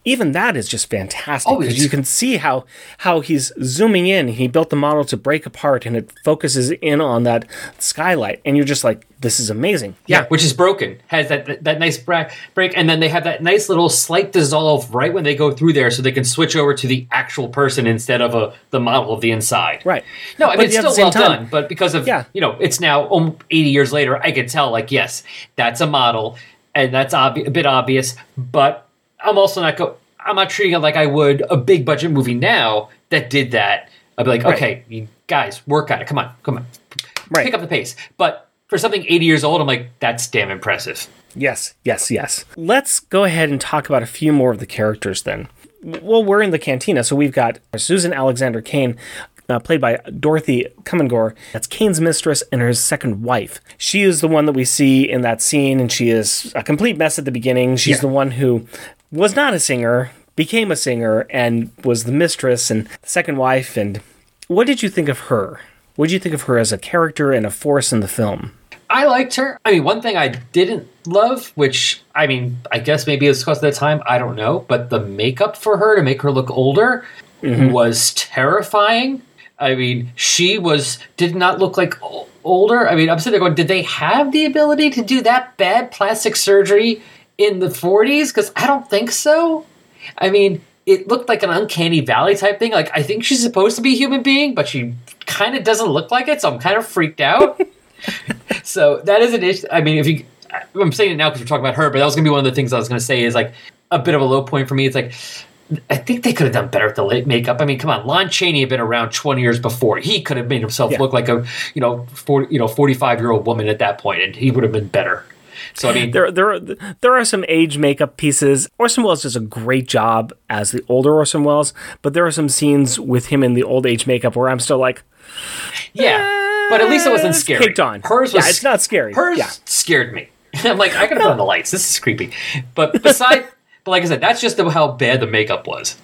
[0.04, 2.64] Even that is just fantastic because you can see how
[2.98, 4.28] how he's zooming in.
[4.28, 8.56] He built the model to break apart and it focuses in on that skylight and
[8.56, 9.96] you're just like this is amazing.
[10.06, 11.00] Yeah, which is broken.
[11.06, 14.32] Has that that, that nice bra- break, and then they have that nice little slight
[14.32, 17.48] dissolve right when they go through there, so they can switch over to the actual
[17.48, 19.80] person instead of a the model of the inside.
[19.86, 20.04] Right.
[20.38, 22.24] No, I But mean it's still well time- done, but because of Yeah.
[22.34, 23.08] you know it's now
[23.50, 25.22] eighty years later, I can tell like yes,
[25.56, 26.36] that's a model,
[26.74, 28.14] and that's obvi- a bit obvious.
[28.36, 28.86] But
[29.24, 29.96] I'm also not go.
[30.24, 33.88] I'm not treating it like I would a big budget movie now that did that.
[34.18, 34.54] I'd be like, Right.
[34.54, 36.06] okay, guys, work on it.
[36.06, 36.66] Come on, come on,
[37.30, 37.44] Right.
[37.44, 37.96] pick up the pace.
[38.18, 41.06] But for something 80 years old, I'm like, that's damn impressive.
[41.34, 42.46] Yes, yes, yes.
[42.56, 45.48] Let's go ahead and talk about a few more of the characters then.
[45.82, 48.96] Well, we're in the cantina, so we've got Susan Alexander Kane,
[49.50, 51.34] uh, played by Dorothy Comingore.
[51.52, 53.60] That's Kane's mistress and her second wife.
[53.76, 56.96] She is the one that we see in that scene, and she is a complete
[56.96, 57.76] mess at the beginning.
[57.76, 58.66] She's the one who
[59.10, 63.76] was not a singer, became a singer, and was the mistress and second wife.
[63.76, 64.00] And
[64.48, 65.60] what did you think of her?
[65.96, 68.52] What did you think of her as a character and a force in the film?
[68.92, 69.58] I liked her.
[69.64, 73.56] I mean, one thing I didn't love, which I mean, I guess maybe it's because
[73.56, 76.50] of the time, I don't know, but the makeup for her to make her look
[76.50, 77.06] older
[77.42, 77.72] mm-hmm.
[77.72, 79.22] was terrifying.
[79.58, 81.94] I mean, she was did not look like
[82.44, 82.86] older.
[82.86, 85.90] I mean, I'm sitting there going, did they have the ability to do that bad
[85.90, 87.02] plastic surgery
[87.38, 88.28] in the 40s?
[88.28, 89.64] Because I don't think so.
[90.18, 92.72] I mean, it looked like an uncanny valley type thing.
[92.72, 94.92] Like I think she's supposed to be a human being, but she
[95.24, 97.58] kind of doesn't look like it, so I'm kind of freaked out.
[98.62, 99.66] so that is an issue.
[99.70, 100.24] I mean, if you,
[100.74, 102.40] I'm saying it now because we're talking about her, but that was gonna be one
[102.40, 103.52] of the things I was gonna say is like
[103.90, 104.86] a bit of a low point for me.
[104.86, 105.12] It's like
[105.88, 107.60] I think they could have done better with the late makeup.
[107.60, 109.98] I mean, come on, Lon Chaney had been around 20 years before.
[109.98, 110.98] He could have made himself Yeah.
[110.98, 114.20] look like a you know 40 you know 45 year old woman at that point,
[114.22, 115.24] and he would have been better.
[115.74, 118.68] So I mean, There, there, there are some age makeup pieces.
[118.78, 122.48] Orson Welles does a great job as the older Orson Welles, but there are some
[122.50, 125.02] scenes with him in the old age makeup where I'm still like,
[125.94, 126.41] yeah, eh,
[126.72, 127.64] but at least it wasn't scary.
[127.66, 128.00] caked on.
[128.02, 129.12] Hers Yeah, it's not scary.
[129.14, 129.50] Hers Yeah.
[129.64, 130.28] scared me.
[130.64, 131.70] I'm like, I gotta put on the lights.
[131.70, 132.32] This is creepy.
[132.74, 133.44] But beside,
[133.84, 135.96] but like I said, that's just how bad the makeup was,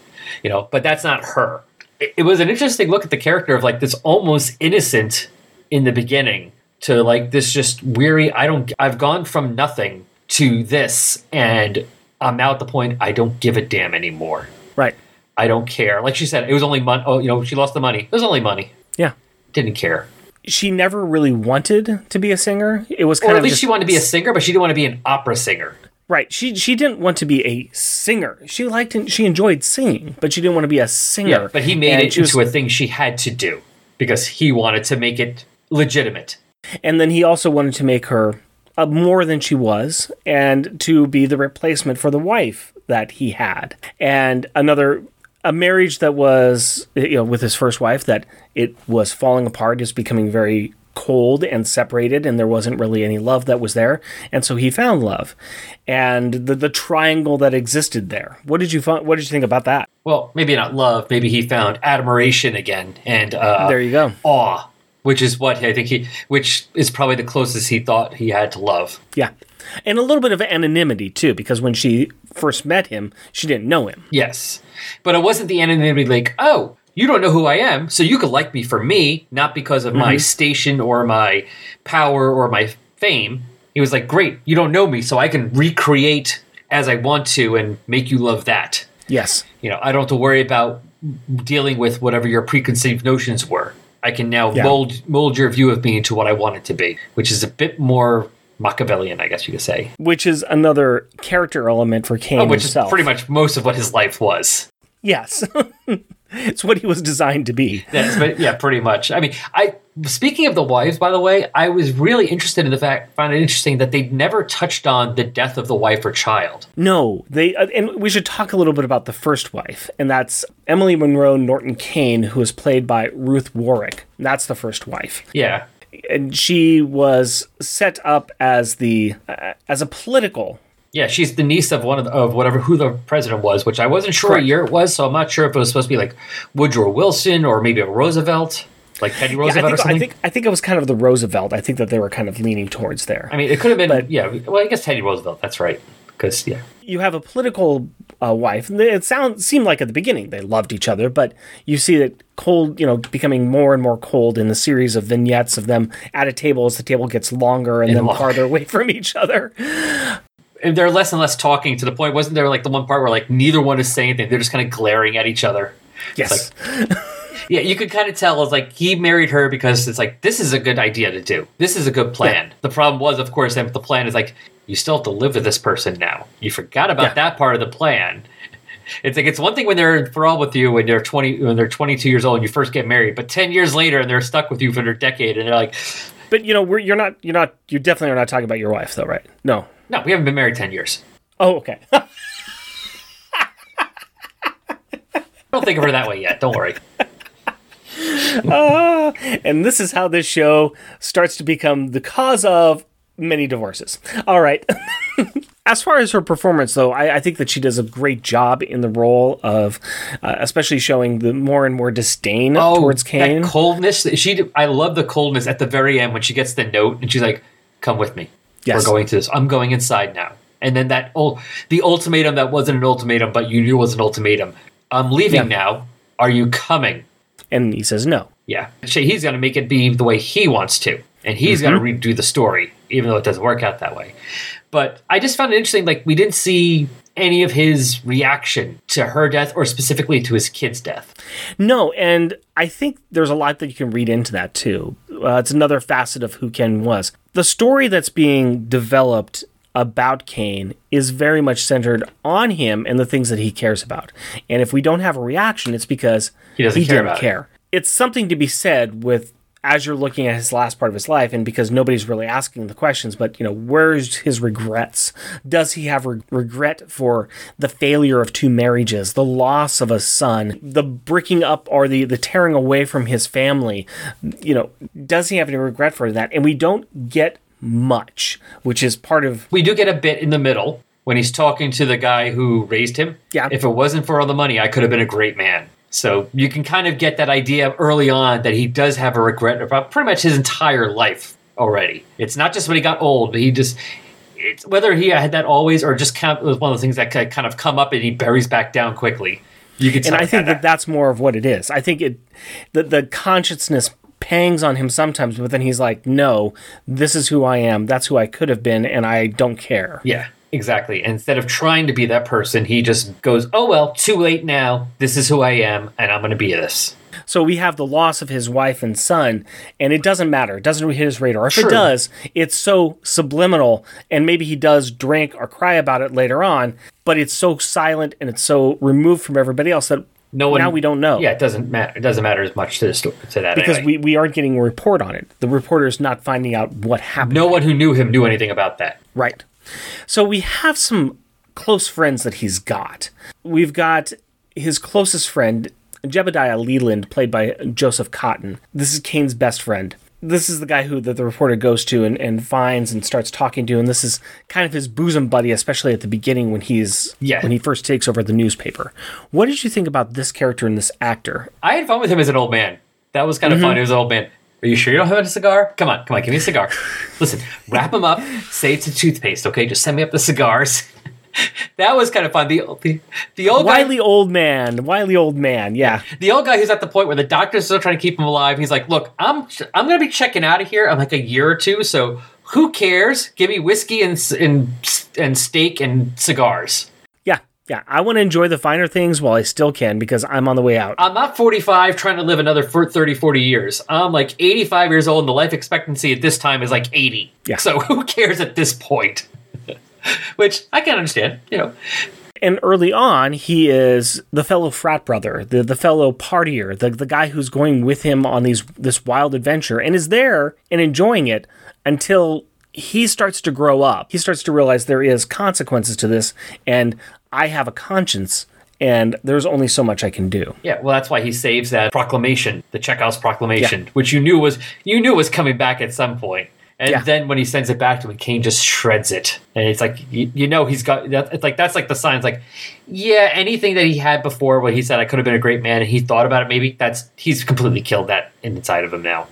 [0.43, 0.69] you know.
[0.71, 1.63] But that's not her.
[2.01, 5.29] It, it was an interesting look at the character of like this almost innocent
[5.71, 8.33] in the beginning to like this just weary.
[8.33, 8.73] I don't.
[8.79, 11.85] I've gone from nothing to this, and
[12.21, 14.49] I'm now at the point I don't give a damn anymore.
[14.77, 14.95] Right.
[15.37, 16.01] I don't care.
[16.03, 17.03] Like she said, it was only money.
[17.07, 18.01] Oh, you know, she lost the money.
[18.01, 18.73] It was only money.
[18.97, 19.13] Yeah.
[19.53, 20.09] Didn't care.
[20.49, 22.87] She never really wanted to be a singer.
[22.91, 24.43] It was Or kind at of least just- she wanted to be a singer, but
[24.43, 25.77] she didn't want to be an opera singer.
[26.09, 26.33] right.
[26.33, 28.39] She she didn't want to be a singer.
[28.47, 31.29] She liked and she enjoyed singing, but she didn't want to be a singer.
[31.43, 33.61] Yeah, but he made And it she was- into a thing she had to do
[33.99, 36.37] because he wanted to make it legitimate.
[36.83, 38.41] and then he also wanted to make her
[38.77, 43.33] uh, more than she was and to be the replacement for the wife that he
[43.33, 45.03] had and another
[45.49, 49.81] a marriage that was you know with his first wife that it was falling apart
[49.81, 54.01] is becoming very cold and separated and there wasn't really any love that was there.
[54.33, 55.37] And so he found love.
[55.87, 59.45] And the the triangle that existed there what did you find what did you think
[59.45, 59.89] about that?
[60.05, 61.09] Well, maybe not love.
[61.09, 64.13] Maybe he found admiration again and uh, there you go.
[64.25, 64.69] awe,
[65.03, 68.53] which is what I think he, which is probably the closest he thought he had
[68.53, 69.01] to love.
[69.15, 69.31] yeah.
[69.85, 73.69] And a little bit of anonymity too because when she first met him she didn't
[73.69, 74.05] know him.
[74.11, 74.63] Yes,
[75.03, 78.19] but it wasn't the anonymity like, oh, you don't know who I am, so you
[78.19, 80.19] could like me for me, not because of my mm-hmm.
[80.19, 81.47] station or my
[81.85, 83.43] power or my fame.
[83.75, 87.27] He was like, great, you don't know me, so I can recreate as I want
[87.29, 88.85] to and make you love that.
[89.07, 90.83] yes You know, I don't have to worry about
[91.45, 93.75] dealing with whatever your preconceived notions were.
[94.03, 94.65] I can now Yeah.
[94.65, 97.43] mold mold your view of me into what I want it to be, which is
[97.43, 99.91] a bit more Machiavellian, I guess you could say.
[99.99, 102.87] which is another character element for Kane Oh, which himself.
[102.87, 104.69] is pretty much most of what his life was.
[105.03, 105.45] yes,
[106.33, 107.85] it's what he was designed to be.
[107.93, 109.11] Yes, but yeah, pretty much.
[109.11, 112.71] I mean, I speaking of the wives, by the way, I was really interested in
[112.71, 116.05] the fact, found it interesting that they never touched on the death of the wife
[116.05, 116.67] or child.
[116.77, 120.11] No, they uh, and we should talk a little bit about the first wife, and
[120.11, 124.05] that's Emily Monroe Norton Kane, who is played by Ruth Warrick.
[124.19, 125.65] That's the first wife, Yeah,
[126.11, 130.59] and she was set up as the uh, as a political.
[130.93, 133.79] yeah, she's the niece of one of, the, of whatever who the president was, which
[133.81, 134.43] I wasn't sure Correct.
[134.43, 136.15] what year it was, so I'm not sure if it was supposed to be like
[136.55, 138.67] Woodrow Wilson or maybe a Roosevelt,
[139.03, 139.97] like Teddy Yeah, I Roosevelt or something.
[139.97, 141.53] I think I think it was kind of the Roosevelt.
[141.53, 143.29] I think that they were kind of leaning towards there.
[143.33, 144.27] I mean, it could have been, But- yeah.
[144.47, 145.41] Well, I guess Teddy Roosevelt.
[145.41, 145.81] That's right.
[146.19, 147.89] Because yeah, you have a political
[148.21, 148.69] uh, wife.
[148.69, 151.33] and It sound seemed like at the beginning they loved each other, but
[151.65, 155.05] you see that cold, you know, becoming more and more cold in the series of
[155.05, 158.19] vignettes of them at a table as the table gets longer and, And then longer.
[158.19, 159.53] farther away from each other.
[160.63, 162.15] and they're less and less talking to the point.
[162.15, 164.29] Wasn't there like the one part where like neither one is saying anything?
[164.29, 165.73] They're just kind of glaring at each other.
[166.17, 166.51] Yes,
[167.49, 170.39] Yeah, you could kind of tell it's like he married her because it's like this
[170.41, 171.47] is a good idea to do.
[171.59, 172.53] This is a good plan.
[172.61, 174.35] The problem was, of course, that the plan is like
[174.67, 176.27] you still have to live with this person now.
[176.41, 177.15] You forgot about Yeah.
[177.15, 178.23] that part of the plan.
[179.03, 181.69] It's like it's one thing when they're enthralled with you when they're twenty when they're
[181.69, 184.21] twenty two years old and you first get married, but ten years later and they're
[184.21, 185.75] stuck with you for a decade and they're like,
[186.31, 188.71] but you know, we're, you're not, you're not, you definitely are not talking about your
[188.71, 189.25] wife, though, right?
[189.45, 189.67] No.
[189.89, 191.03] no, we haven't been married ten years.
[191.41, 191.79] Oh, okay.
[191.93, 192.07] I
[195.53, 196.41] don't think of her that way yet.
[196.41, 196.75] Don't worry.
[199.45, 202.85] and this is how this show starts to become the cause of
[203.17, 203.99] many divorces.
[204.27, 204.65] All right.
[205.67, 208.63] as far as her performance, though, I, I think that she does a great job
[208.63, 209.81] in the role of,
[210.23, 213.39] uh, especially showing the more and more disdain towards Kane.
[213.39, 214.03] Oh, That coldness.
[214.15, 214.41] She.
[214.55, 217.23] I love the coldness at the very end when she gets the note and she's
[217.23, 217.43] like,
[217.81, 218.31] "Come with me.
[218.65, 218.77] Yes.
[218.85, 219.29] We're going to this.
[219.33, 223.51] I'm going inside now." And then that ul- the ultimatum that wasn't an ultimatum, but
[223.51, 224.55] you knew was an ultimatum.
[224.91, 225.57] I'm leaving Yeah.
[225.59, 225.87] now.
[226.19, 227.05] Are you coming?
[227.51, 228.29] And he says no.
[228.47, 228.71] Yeah.
[228.83, 231.79] He's going to make it be the way he wants to, and he's Mm-hmm.
[231.79, 234.15] going to redo the story, even though it doesn't work out that way.
[234.71, 235.85] But I just found it interesting.
[235.85, 240.49] Like we didn't see any of his reaction to her death, or specifically to his
[240.49, 241.15] kid's death.
[241.59, 244.95] No, and I think there's a lot that you can read into that too.
[245.11, 247.11] Uh, it's another facet of who Ken was.
[247.33, 253.07] The story that's being developed about Kane is very much centered on him and the
[253.07, 254.13] things that he cares about.
[254.49, 257.21] And if we don't have a reaction, it's because He doesn't care didn't about it.
[257.71, 259.33] It's something to be said with
[259.65, 262.69] as you're looking at his last part of his life, and because nobody's really asking
[262.69, 265.13] the questions, but you know, where's his regrets?
[265.47, 267.29] Does he have re- regret for
[267.59, 272.05] the failure of two marriages, the loss of a son, the breaking up or the
[272.05, 273.87] the tearing away from his family?
[274.41, 274.71] You know,
[275.07, 276.31] does he have any regret for that?
[276.33, 280.31] And we don't get much, which is part of We do get a bit in
[280.31, 283.17] the middle when he's talking to the guy who raised him.
[283.33, 283.49] Yeah.
[283.51, 285.69] If it wasn't for all the money, I could have been a great man.
[285.91, 289.23] So you can kind of get that idea early on that he does have a
[289.23, 292.05] regret about pretty much his entire life already.
[292.19, 293.79] It's not just when he got old, but he just.
[294.37, 296.97] It's whether he had that always or just kind of, was one of the things
[296.97, 299.43] that kind of come up and he buries back down quickly.
[299.79, 301.71] You could and I think had that that's more of what it is.
[301.71, 302.21] I think it
[302.73, 303.91] the the consciousness
[304.21, 306.55] pangs on him sometimes, but then he's like, "No,
[306.87, 307.87] this is who I am.
[307.87, 311.05] That's who I could have been, and I don't care." Yeah, exactly.
[311.05, 314.89] Instead of trying to be that person, he just goes, "Oh well, too late now.
[314.99, 317.87] This is who I am, and I'm going to be this." So we have the
[317.87, 319.45] loss of his wife and son,
[319.79, 320.57] and it doesn't matter.
[320.59, 321.49] It doesn't hit his radar.
[321.49, 321.69] If True.
[321.69, 326.43] it does, it's so subliminal, and maybe he does drink or cry about it later
[326.43, 330.61] on, but it's so silent and it's so removed from everybody else that No one
[330.61, 331.19] now we don't know.
[331.21, 331.93] Yeah, it doesn't matter.
[331.97, 333.93] It doesn't matter as much to the sto- to that Because anyway.
[333.97, 335.29] we, we aren't getting a report on it.
[335.41, 337.35] The reporter is not finding out what happened.
[337.35, 339.01] no one who knew him knew anything about that.
[339.15, 339.43] Right.
[340.07, 341.19] So we have some
[341.55, 343.11] close friends that he's got.
[343.43, 344.13] We've got
[344.55, 345.69] his closest friend,
[346.07, 348.59] Jedediah Leland, played by Joseph Cotten.
[348.75, 349.95] This is Kane's best friend.
[350.21, 353.31] This is the guy who the, the reporter goes to and, and finds and starts
[353.31, 356.61] talking to, and this is kind of his bosom buddy, especially at the beginning when
[356.61, 357.41] he's Yeah.
[357.43, 358.93] when he first takes over the newspaper.
[359.31, 361.51] What did you think about this character and this actor?
[361.63, 362.79] I had fun with him as an old man.
[363.13, 363.43] That was Mm-hmm.
[363.43, 363.77] kind of fun.
[363.77, 364.29] He was an old man.
[364.61, 365.73] Are you sure you don't have a cigar?
[365.77, 366.69] Come on, come on, give me a cigar.
[367.21, 368.21] Listen, wrap him up.
[368.51, 369.67] Say it's a toothpaste, okay?
[369.67, 370.83] Just send me up the cigars.
[371.77, 372.49] That was kind of fun.
[372.49, 373.01] The the,
[373.37, 376.03] the old guy, Wily old man, wily old man, yeah.
[376.21, 378.25] the old guy who's at the point where the doctor's still trying to keep him
[378.25, 378.59] alive.
[378.59, 381.49] He's like, "Look, I'm I'm gonna be checking out of here in like a year
[381.49, 381.83] or two.
[381.83, 383.29] So who cares?
[383.31, 384.69] Give me whiskey and and
[385.17, 386.91] and steak and cigars."
[387.25, 387.39] Yeah,
[387.69, 387.83] yeah.
[387.87, 390.63] I want to enjoy the finer things while I still can because I'm on the
[390.63, 390.97] way out.
[390.99, 393.83] I'm not 45 trying to live another 30, 40 years.
[393.89, 397.33] I'm like 85 years old, and the life expectancy at this time is like 80.
[397.47, 397.57] Yeah.
[397.57, 399.29] So who cares at this point?
[400.37, 401.73] Which I can understand, you know.
[402.43, 407.07] and early on, he is the fellow frat brother, the, the fellow partier, the, the
[407.07, 411.27] guy who's going with him on these this wild adventure and is there and enjoying
[411.27, 411.47] it
[411.85, 414.13] until he starts to grow up.
[414.13, 416.33] He starts to realize there is consequences to this,
[416.67, 416.97] and
[417.33, 418.47] I have a conscience,
[418.81, 420.55] and there's only so much I can do.
[420.63, 424.59] Yeah, well, that's why he saves that proclamation, the Chekhov's proclamation, which you knew was
[424.85, 426.51] you knew was coming back at some point.
[426.81, 427.01] And Yeah.
[427.03, 429.99] then when he sends it back to him, Kane just shreds it, and it's like
[430.13, 431.11] you, you know he's got.
[431.11, 432.23] that- It's like that's like the signs.
[432.23, 432.41] Like,
[432.87, 435.61] yeah, anything that he had before, when he said I could have been a great
[435.61, 439.03] man, and he thought about it, maybe that's he's completely killed that inside of him
[439.03, 439.27] now.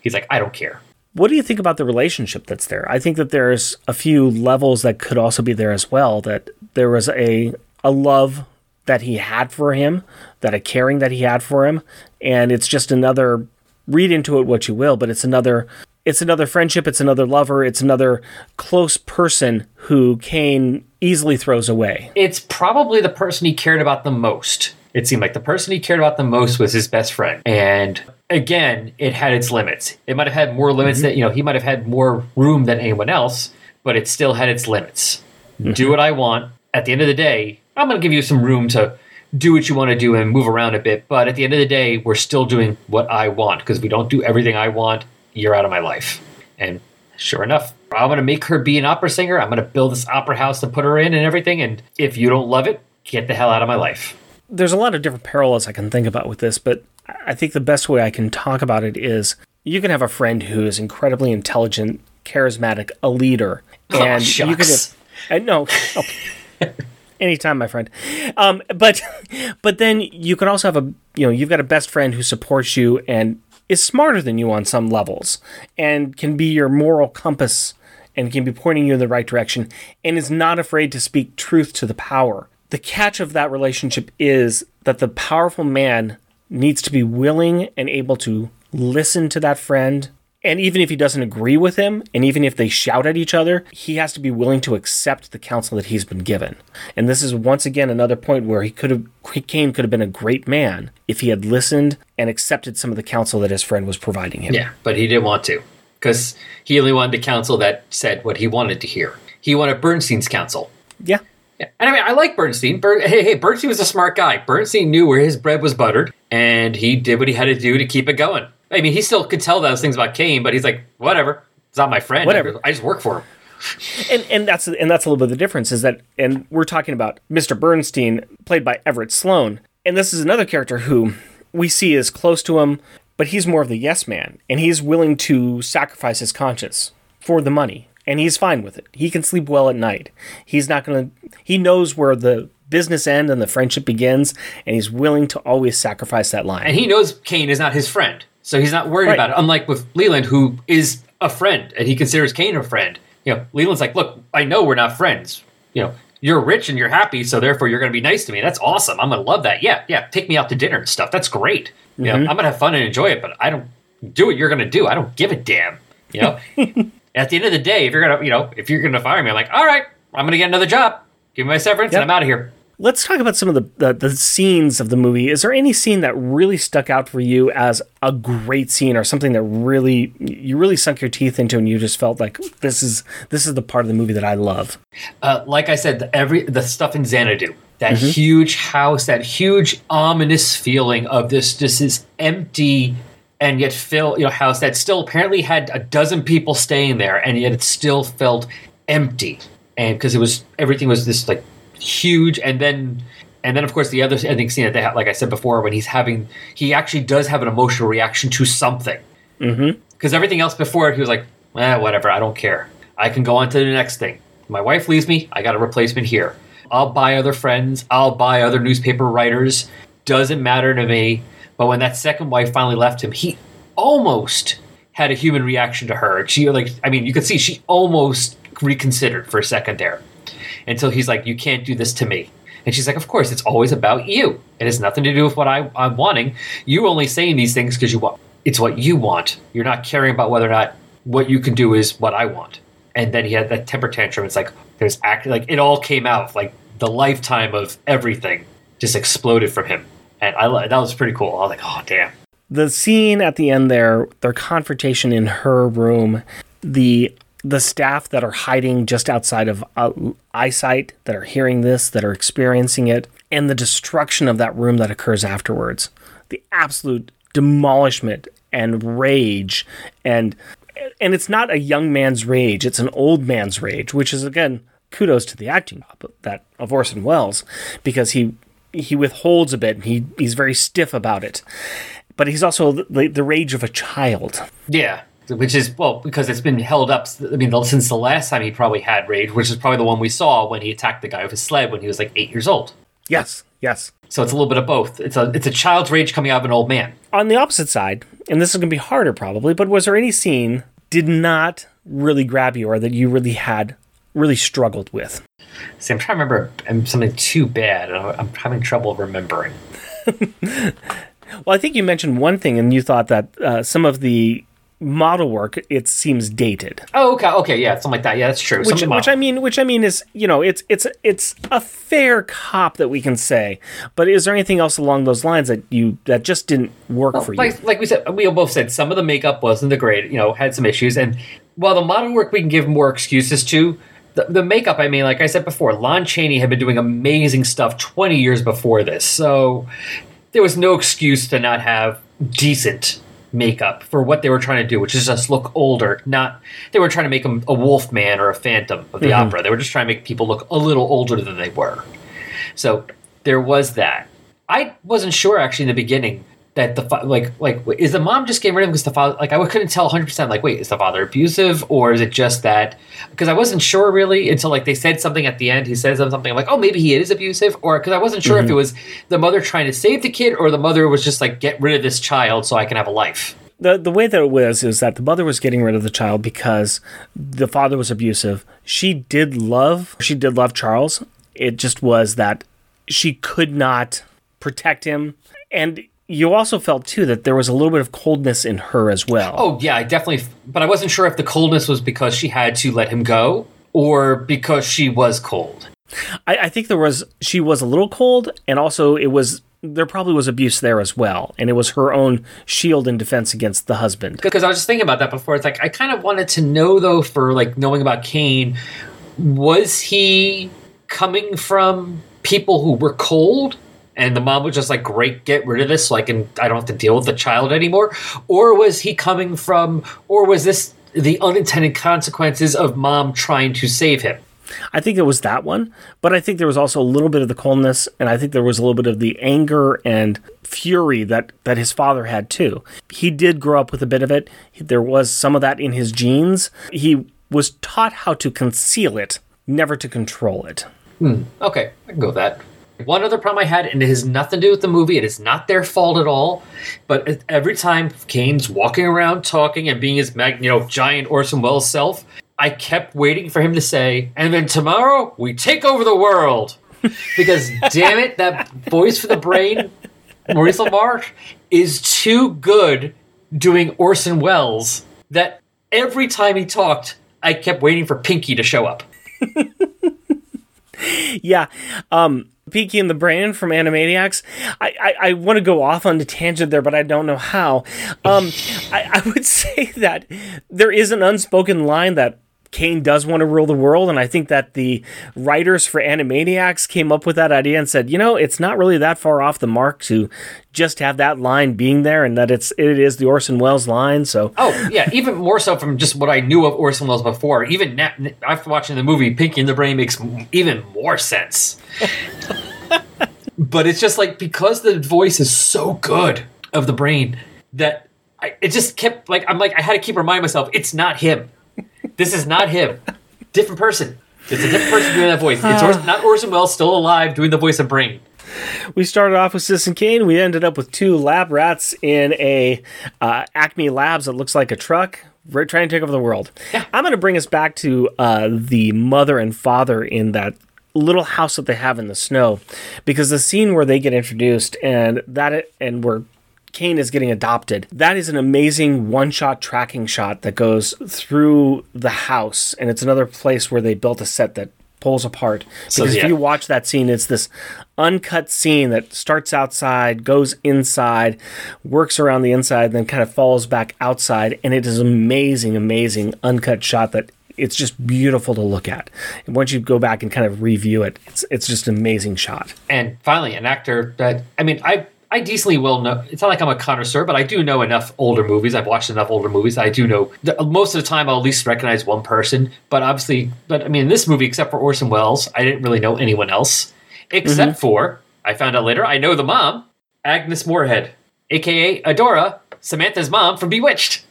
[0.00, 0.80] He's like, I don't care.
[1.14, 2.84] What do you think about the relationship that's there?
[2.90, 6.20] I think that there's a few levels that could also be there as well.
[6.20, 8.44] That there was a a love
[8.84, 10.04] that he had for him,
[10.42, 11.80] that a caring that he had for him,
[12.20, 13.46] and it's just another
[13.88, 15.66] read into it what you will, but it's another
[16.06, 18.22] it's another friendship, it's another lover, it's another
[18.56, 22.10] close person who Kane easily throws away.
[22.14, 24.74] it's probably the person he cared about the most.
[24.94, 27.42] It seemed like the person he cared about the most was his best friend.
[27.44, 29.98] And again, it had its limits.
[30.06, 31.08] It might have had more limits mm-hmm.
[31.08, 34.32] that, you know, he might have had more room than anyone else, but it still
[34.32, 35.22] had its limits.
[35.60, 35.72] Mm-hmm.
[35.72, 36.50] Do what I want.
[36.72, 38.96] At the end of the day, I'm going to give you some room to
[39.36, 41.08] do what you want to do and move around a bit.
[41.08, 43.82] But at the end of the day, we're still doing what I want because if
[43.82, 45.04] we don't do everything I want,
[45.36, 46.20] you're out of my life.
[46.58, 46.80] And
[47.16, 49.40] sure enough, I'm going to make her be an opera singer.
[49.40, 51.60] I'm going to build this opera house to put her in and everything.
[51.62, 54.16] And if you don't love it, get the hell out of my life.
[54.48, 56.84] there's a lot of different parallels I can think about with this, but
[57.26, 60.08] I think the best way I can talk about it is you can have a
[60.08, 64.64] friend who is incredibly intelligent, charismatic, a leader, and you can.
[64.64, 64.96] shucks.
[65.30, 65.66] I no.
[65.96, 66.02] oh.
[67.20, 67.88] Anytime, my friend.
[68.36, 69.00] Um, but
[69.62, 72.22] but then you can also have a you know you've got a best friend who
[72.22, 75.38] supports you and is smarter than you on some levels
[75.76, 77.74] and can be your moral compass
[78.16, 79.68] and can be pointing you in the right direction
[80.04, 82.48] and is not afraid to speak truth to the power.
[82.70, 86.16] The catch of that relationship is that the powerful man
[86.48, 90.08] needs to be willing and able to listen to that friend.
[90.46, 93.34] And even if he doesn't agree with him, and even if they shout at each
[93.34, 96.54] other, he has to be willing to accept the counsel that he's been given.
[96.96, 99.06] And this is once again another point where he could have,
[99.48, 102.96] Kane could have been a great man if he had listened and accepted some of
[102.96, 104.54] the counsel that his friend was providing him.
[104.54, 105.62] Yeah, but he didn't want to
[105.98, 109.18] because he only wanted the counsel that said what he wanted to hear.
[109.40, 110.70] He wanted Bernstein's counsel.
[111.02, 111.18] Yeah.
[111.58, 111.68] Yeah.
[111.80, 112.80] And I mean, I like Bernstein.
[112.80, 114.38] Ber- hey, hey, Bernstein was a smart guy.
[114.38, 117.78] Bernstein knew where his bread was buttered, and he did what he had to do
[117.78, 118.46] to keep it going.
[118.70, 121.44] I mean, he still could tell those things about Kane, but he's like, whatever.
[121.68, 122.26] It's not my friend.
[122.26, 122.58] Whatever.
[122.64, 123.24] I just work for him.
[124.10, 126.64] and and that's and that's a little bit of the difference is that and we're
[126.64, 127.58] talking about Mr.
[127.58, 131.14] Bernstein played by Everett Sloane and this is another character who
[131.54, 132.80] we see is close to him
[133.16, 136.92] but he's more of the yes man and he's willing to sacrifice his conscience
[137.26, 138.86] for the money, and he's fine with it.
[138.92, 140.10] He can sleep well at night.
[140.44, 144.32] He's not going to, he knows where the business end and the friendship begins,
[144.64, 146.66] and he's willing to always sacrifice that line.
[146.66, 149.14] And he knows Kane is not his friend, so he's not worried Right.
[149.14, 149.34] about it.
[149.36, 152.96] Unlike with Leland, who is a friend and he considers Kane a friend.
[153.24, 155.42] You know, Leland's like, look, I know we're not friends.
[155.74, 158.32] You know, you're rich and you're happy, so therefore you're going to be nice to
[158.32, 158.40] me.
[158.40, 159.00] That's awesome.
[159.00, 159.64] I'm going to love that.
[159.64, 160.06] Yeah, yeah.
[160.12, 161.10] Take me out to dinner and stuff.
[161.10, 161.72] That's great.
[161.98, 162.28] You know, mm-hmm.
[162.30, 163.66] I'm going to have fun and enjoy it, but I don't
[164.12, 164.86] do what you're going to do.
[164.86, 165.78] I don't give a damn.
[166.12, 166.38] You know.
[167.16, 169.22] At the end of the day, if you're gonna, you know, if you're gonna fire
[169.22, 171.00] me, I'm like, all right, I'm gonna get another job.
[171.34, 172.02] Give me my severance, Yep.
[172.02, 172.52] and I'm out of here.
[172.78, 175.30] Let's talk about some of the, the the scenes of the movie.
[175.30, 179.04] Is there any scene that really stuck out for you as a great scene, or
[179.04, 182.82] something that really you really sunk your teeth into, and you just felt like this
[182.82, 184.78] is this is the part of the movie that I love?
[185.22, 189.80] uh, like I said, the, every the stuff in Xanadu, that huge house, that huge
[189.88, 192.94] ominous feeling of this this is empty
[193.40, 197.26] and yet fill you know house that still apparently had a dozen people staying there,
[197.26, 198.46] and yet it still felt
[198.86, 199.38] empty,
[199.78, 201.42] and because it was everything was this like
[201.80, 203.02] huge, and then.
[203.44, 205.60] And then, of course, the other ending scene that they have, like I said before,
[205.60, 208.98] when he's having, he actually does have an emotional reaction to something
[209.92, 211.24] because everything else before he was like,
[211.56, 212.68] eh, whatever, I don't care.
[212.98, 214.20] I can go on to the next thing.
[214.48, 216.34] My wife leaves me, I got a replacement here.
[216.70, 219.68] I'll buy other friends, I'll buy other newspaper writers.
[220.04, 221.22] Doesn't matter to me.
[221.56, 223.38] But when that second wife finally left him, he
[223.76, 224.58] almost
[224.92, 226.26] had a human reaction to her.
[226.26, 230.02] She like, I mean, you could see she almost reconsidered for a second there,
[230.66, 232.30] until he's like, "You can't do this to me."
[232.64, 234.40] And she's like, "Of course, it's always about you.
[234.58, 236.34] It has nothing to do with what I, I'm wanting.
[236.64, 238.20] You're only saying these things because you want.
[238.44, 239.38] It's what you want.
[239.52, 242.60] You're not caring about whether or not what you can do is what I want."
[242.94, 244.26] And then he had that temper tantrum.
[244.26, 248.46] It's like there's act like it all came out like the lifetime of everything
[248.78, 249.86] just exploded from him,
[250.20, 251.36] and I that was pretty cool.
[251.36, 252.12] I was like, "Oh damn."
[252.50, 256.22] the scene at the end there, their confrontation in her room,
[256.60, 257.12] the
[257.48, 259.92] the staff that are hiding just outside of uh,
[260.34, 264.78] eyesight, that are hearing this, that are experiencing it, and the destruction of that room
[264.78, 265.90] that occurs afterwards,
[266.28, 269.66] the absolute demolishment and rage,
[270.04, 270.34] and
[271.00, 274.60] and it's not a young man's rage; it's an old man's rage, which is again
[274.90, 275.84] kudos to the acting
[276.22, 277.44] that of Orson Welles
[277.82, 278.34] because he
[278.72, 279.84] he withholds a bit.
[279.84, 281.42] He he's very stiff about it
[282.16, 284.42] but he's also the, the rage of a child.
[284.68, 287.06] Yeah, which is well because it's been held up.
[287.20, 289.98] I mean, since the last time he probably had rage, which is probably the one
[289.98, 292.30] we saw when he attacked the guy with his sled when he was like eight
[292.30, 292.72] years old.
[293.08, 293.92] Yes, yes.
[294.08, 295.00] So it's a little bit of both.
[295.00, 296.94] It's a it's a child's rage coming out of an old man.
[297.12, 299.96] On the opposite side, and this is going to be harder probably, but was there
[299.96, 303.76] any scene did not really grab you or that you really had
[304.14, 305.22] really struggled with?
[305.78, 307.90] See, I'm trying to remember um, something too bad.
[307.92, 309.52] I'm having trouble remembering.
[311.44, 314.44] Well, I think you mentioned one thing, and you thought that uh, some of the
[314.78, 316.82] model work it seems dated.
[316.92, 318.18] Oh, okay, okay, yeah, something like that.
[318.18, 318.58] Yeah, that's true.
[318.58, 322.22] Which, which I mean, which I mean is, you know, it's it's it's a fair
[322.22, 323.58] cop that we can say.
[323.94, 327.32] But is there anything else along those lines that you that just didn't work for
[327.32, 327.38] you?
[327.38, 330.10] like like we said, we both said some of the makeup wasn't the great.
[330.10, 331.16] You know, had some issues, and
[331.54, 333.78] while the model work we can give more excuses to.
[334.14, 337.44] The, the makeup, I mean, like I said before, Lon Chaney had been doing amazing
[337.44, 339.04] stuff 20 years before this.
[339.04, 339.68] So
[340.32, 342.00] there was no excuse to not have
[342.30, 343.02] decent
[343.36, 346.02] makeup for what they were trying to do, which is just look older.
[346.06, 346.40] Not
[346.72, 349.28] they were trying to make him a wolf man or a phantom of the mm-hmm.
[349.28, 349.42] opera.
[349.42, 351.84] They were just trying to make people look a little older than they were.
[352.54, 352.86] So
[353.24, 354.08] there was that.
[354.48, 356.24] I wasn't sure actually in the beginning
[356.56, 358.90] that the fa- like like is the mom just getting rid of him because the
[358.90, 362.00] father like I couldn't tell 100 percent like wait is the father abusive or is
[362.00, 362.78] it just that
[363.10, 365.98] because I wasn't sure really until like they said something at the end he says
[365.98, 368.52] something like oh maybe he is abusive or because I wasn't sure if mm-hmm.
[368.52, 368.74] it was
[369.08, 371.76] the mother trying to save the kid or the mother was just like get rid
[371.76, 373.36] of this child so I can have a life.
[373.60, 375.90] the the way that it was is that the mother was getting rid of the
[375.90, 376.80] child because
[377.14, 378.46] the father was abusive.
[378.64, 381.04] She did love she did love Charles.
[381.34, 382.44] It just was that
[382.88, 384.02] she could not
[384.40, 385.16] protect him
[385.50, 388.90] and you also felt too that there was a little bit of coldness in her
[388.90, 389.34] as well.
[389.36, 390.24] Oh yeah, I definitely.
[390.46, 393.46] But I wasn't sure if the coldness was because she had to let him go
[393.72, 395.68] or because she was cold.
[396.26, 399.86] I, I think there was she was a little cold, and also it was there
[399.86, 403.66] probably was abuse there as well, and it was her own shield and defense against
[403.66, 404.20] the husband.
[404.22, 405.34] Because I was just thinking about that before.
[405.34, 408.56] It's like I kind of wanted to know though, for like knowing about Kane,
[409.18, 410.50] was he
[410.88, 413.56] coming from people who were cold?
[413.96, 416.28] And the mom was just like, "Great, get rid of this, so I can.
[416.40, 417.96] I don't have to deal with the child anymore."
[418.28, 419.82] Or was he coming from?
[420.08, 424.18] Or was this the unintended consequences of mom trying to save him?
[424.72, 427.22] I think it was that one, but I think there was also a little bit
[427.22, 430.20] of the coldness, and I think there was a little bit of the anger and
[430.42, 432.62] fury that that his father had too.
[432.90, 434.28] He did grow up with a bit of it.
[434.60, 436.50] There was some of that in his genes.
[436.72, 440.64] He was taught how to conceal it, never to control it.
[440.98, 441.22] Hmm.
[441.42, 442.40] Okay, I can go with that.
[442.84, 445.04] One other problem I had, and it has nothing to do with the movie, it
[445.04, 446.42] is not their fault at all,
[446.86, 451.40] but every time Kane's walking around talking and being his mag- you know, giant Orson
[451.40, 452.04] Welles self,
[452.38, 456.58] I kept waiting for him to say, and then tomorrow we take over the world.
[457.16, 459.72] Because damn it, that voice for the brain,
[460.32, 461.10] Maurice LaMarche,
[461.50, 462.94] is too good
[463.36, 465.40] doing Orson Welles that
[465.72, 468.84] every time he talked, I kept waiting for Pinky to show up.
[471.22, 471.46] Yeah.
[471.90, 474.22] Um, Pinky and the Brain from Animaniacs.
[474.60, 477.16] I, I, I want to go off on a tangent there, but I don't know
[477.16, 477.64] how.
[478.04, 478.30] Um,
[478.70, 480.06] I, I would say that
[480.48, 482.20] there is an unspoken line that
[482.50, 484.82] Kane does want to rule the world, and I think that the
[485.14, 488.78] writers for Animaniacs came up with that idea and said, you know, it's not really
[488.78, 490.08] that far off the mark to
[490.52, 494.04] just have that line being there, and that it's it is the Orson Welles line.
[494.04, 497.44] So Oh yeah, even more so from just what I knew of Orson Welles before.
[497.44, 497.92] Even now,
[498.26, 500.00] after watching the movie, Pinky and the Brain makes
[500.32, 501.60] even more sense.
[503.38, 507.18] but it's just like because the voice is so good of the brain
[507.52, 507.88] that
[508.20, 510.98] I, it just kept like I'm like I had to keep reminding myself it's not
[510.98, 511.30] him.
[511.96, 512.80] This is not him.
[513.32, 513.98] Different person.
[514.28, 515.40] It's a different person doing that voice.
[515.42, 518.00] It's Ors- not Orson Welles still alive doing the voice of Brain.
[518.74, 520.04] we started off with Citizen Kane.
[520.06, 522.62] We ended up with two lab rats in a
[523.00, 524.98] uh, Acme Labs that looks like a truck.
[525.30, 526.30] We're trying to take over the world.
[526.72, 530.34] I'm going to bring us back to uh, the mother and father in that
[530.74, 532.38] little house that they have in the snow,
[532.84, 536.02] because the scene where they get introduced and that and where
[536.56, 537.66] Kane is getting adopted.
[537.70, 542.54] That is an amazing one shot tracking shot that goes through the house.
[542.54, 544.48] And it's another place where they built a set that
[544.80, 545.44] pulls apart.
[545.66, 546.04] Because yeah.
[546.04, 547.28] if you watch that scene, it's this
[547.76, 551.20] uncut scene that starts outside, goes inside,
[551.62, 554.40] works around the inside, then kind of falls back outside.
[554.42, 558.88] And it is amazing, amazing uncut shot that it's just beautiful to look at.
[559.26, 562.16] And once you go back and kind of review it, it's it's just an amazing
[562.16, 562.54] shot.
[562.70, 566.04] and finally an actor that I mean I I decently well know.
[566.10, 568.54] It's not like I'm a connoisseur, but I do know enough older movies.
[568.54, 569.56] I've watched enough older movies.
[569.56, 572.50] I do know most of the time I'll at least recognize one person.
[572.70, 575.80] But obviously, but I mean, in this movie, except for Orson Welles, I didn't really
[575.80, 576.72] know anyone else,
[577.10, 577.60] except mm-hmm.
[577.60, 579.64] for I found out later I know the mom,
[580.04, 580.92] Agnes Moorehead,
[581.30, 584.04] aka Endora, Samantha's mom from Bewitched.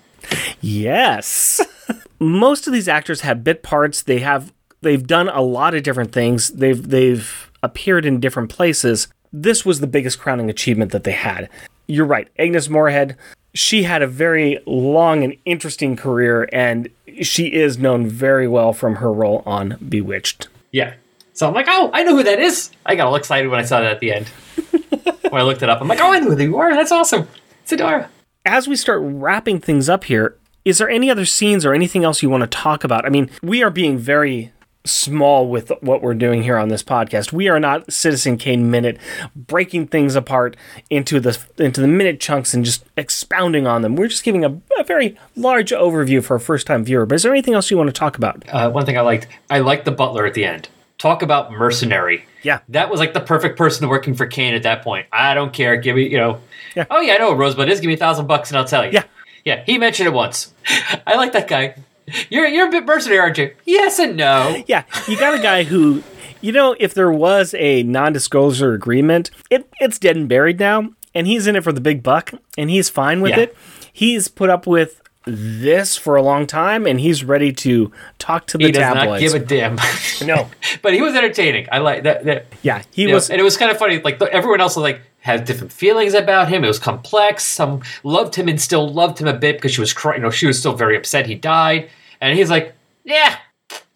[0.62, 1.62] Yes.
[2.20, 4.02] Most of these actors have bit parts.
[4.02, 6.50] They have they've done a lot of different things.
[6.50, 9.10] They've they've appeared in different places.
[9.38, 11.49] This was the biggest crowning achievement that they had.
[11.88, 12.29] You're right.
[12.39, 13.17] Agnes Moorehead,
[13.53, 16.89] she had a very long and interesting career and
[17.21, 20.47] she is known very well from her role on Bewitched.
[20.71, 20.93] Yeah.
[21.33, 22.71] So I'm like, oh, I know who that is.
[22.86, 24.27] I got all excited when I saw that at the end.
[25.29, 26.73] when I looked it up, I'm like, oh, I know who you are.
[26.73, 27.27] That's awesome.
[27.63, 28.09] It's Endora.
[28.45, 32.23] as we start wrapping things up here, is there any other scenes or anything else
[32.23, 33.05] you want to talk about?
[33.05, 34.53] I mean, we are being very
[34.86, 37.31] small with what we're doing here on this podcast.
[37.33, 38.97] We are not Citizen Kane minute
[39.36, 40.55] breaking things apart
[40.89, 43.95] into the into the minute chunks and just expounding on them.
[43.95, 47.05] We're just giving a, a very large overview for a first time viewer.
[47.05, 48.43] But is there anything else you want to talk about?
[48.49, 50.69] uh, one thing I liked, I liked the butler at the end.
[50.97, 52.25] Talk about mercenary.
[52.41, 52.59] Yeah.
[52.69, 55.07] That was like the perfect person working for Kane at that point.
[55.11, 55.75] I don't care.
[55.75, 56.39] Give me, you know.
[56.75, 56.86] Yeah.
[56.89, 57.79] Oh yeah, I know what Rosebud is.
[57.81, 58.91] Give me a thousand bucks and I'll tell you.
[58.93, 59.03] Yeah.
[59.43, 59.63] Yeah.
[59.65, 60.53] He mentioned it once.
[61.05, 61.75] I like that guy.
[62.30, 63.53] You're you're a bit mercenary, aren't you?
[63.66, 64.64] Yes and no.
[64.68, 66.03] Yeah, you got a guy who,
[66.41, 71.26] you know, if there was a non-disclosure agreement, it it's dead and buried now, and
[71.28, 73.39] he's in it for the big buck, and he's fine with Yeah.
[73.41, 73.58] it.
[73.91, 78.57] He's put up with this for a long time, and he's ready to talk to
[78.57, 79.21] the He does not tabloids.
[79.21, 79.78] give a damn.
[80.26, 80.49] no,
[80.82, 81.67] but he was entertaining.
[81.71, 82.26] I like that.
[82.26, 83.30] that yeah, he you know, was.
[83.30, 83.99] and it was kind of funny.
[83.99, 86.63] Like everyone else was like had different feelings about him.
[86.63, 87.43] It was complex.
[87.43, 90.19] Some loved him and still loved him a bit because she was crying.
[90.19, 91.89] You know, she was still very upset he died.
[92.21, 93.38] And he's like, yeah,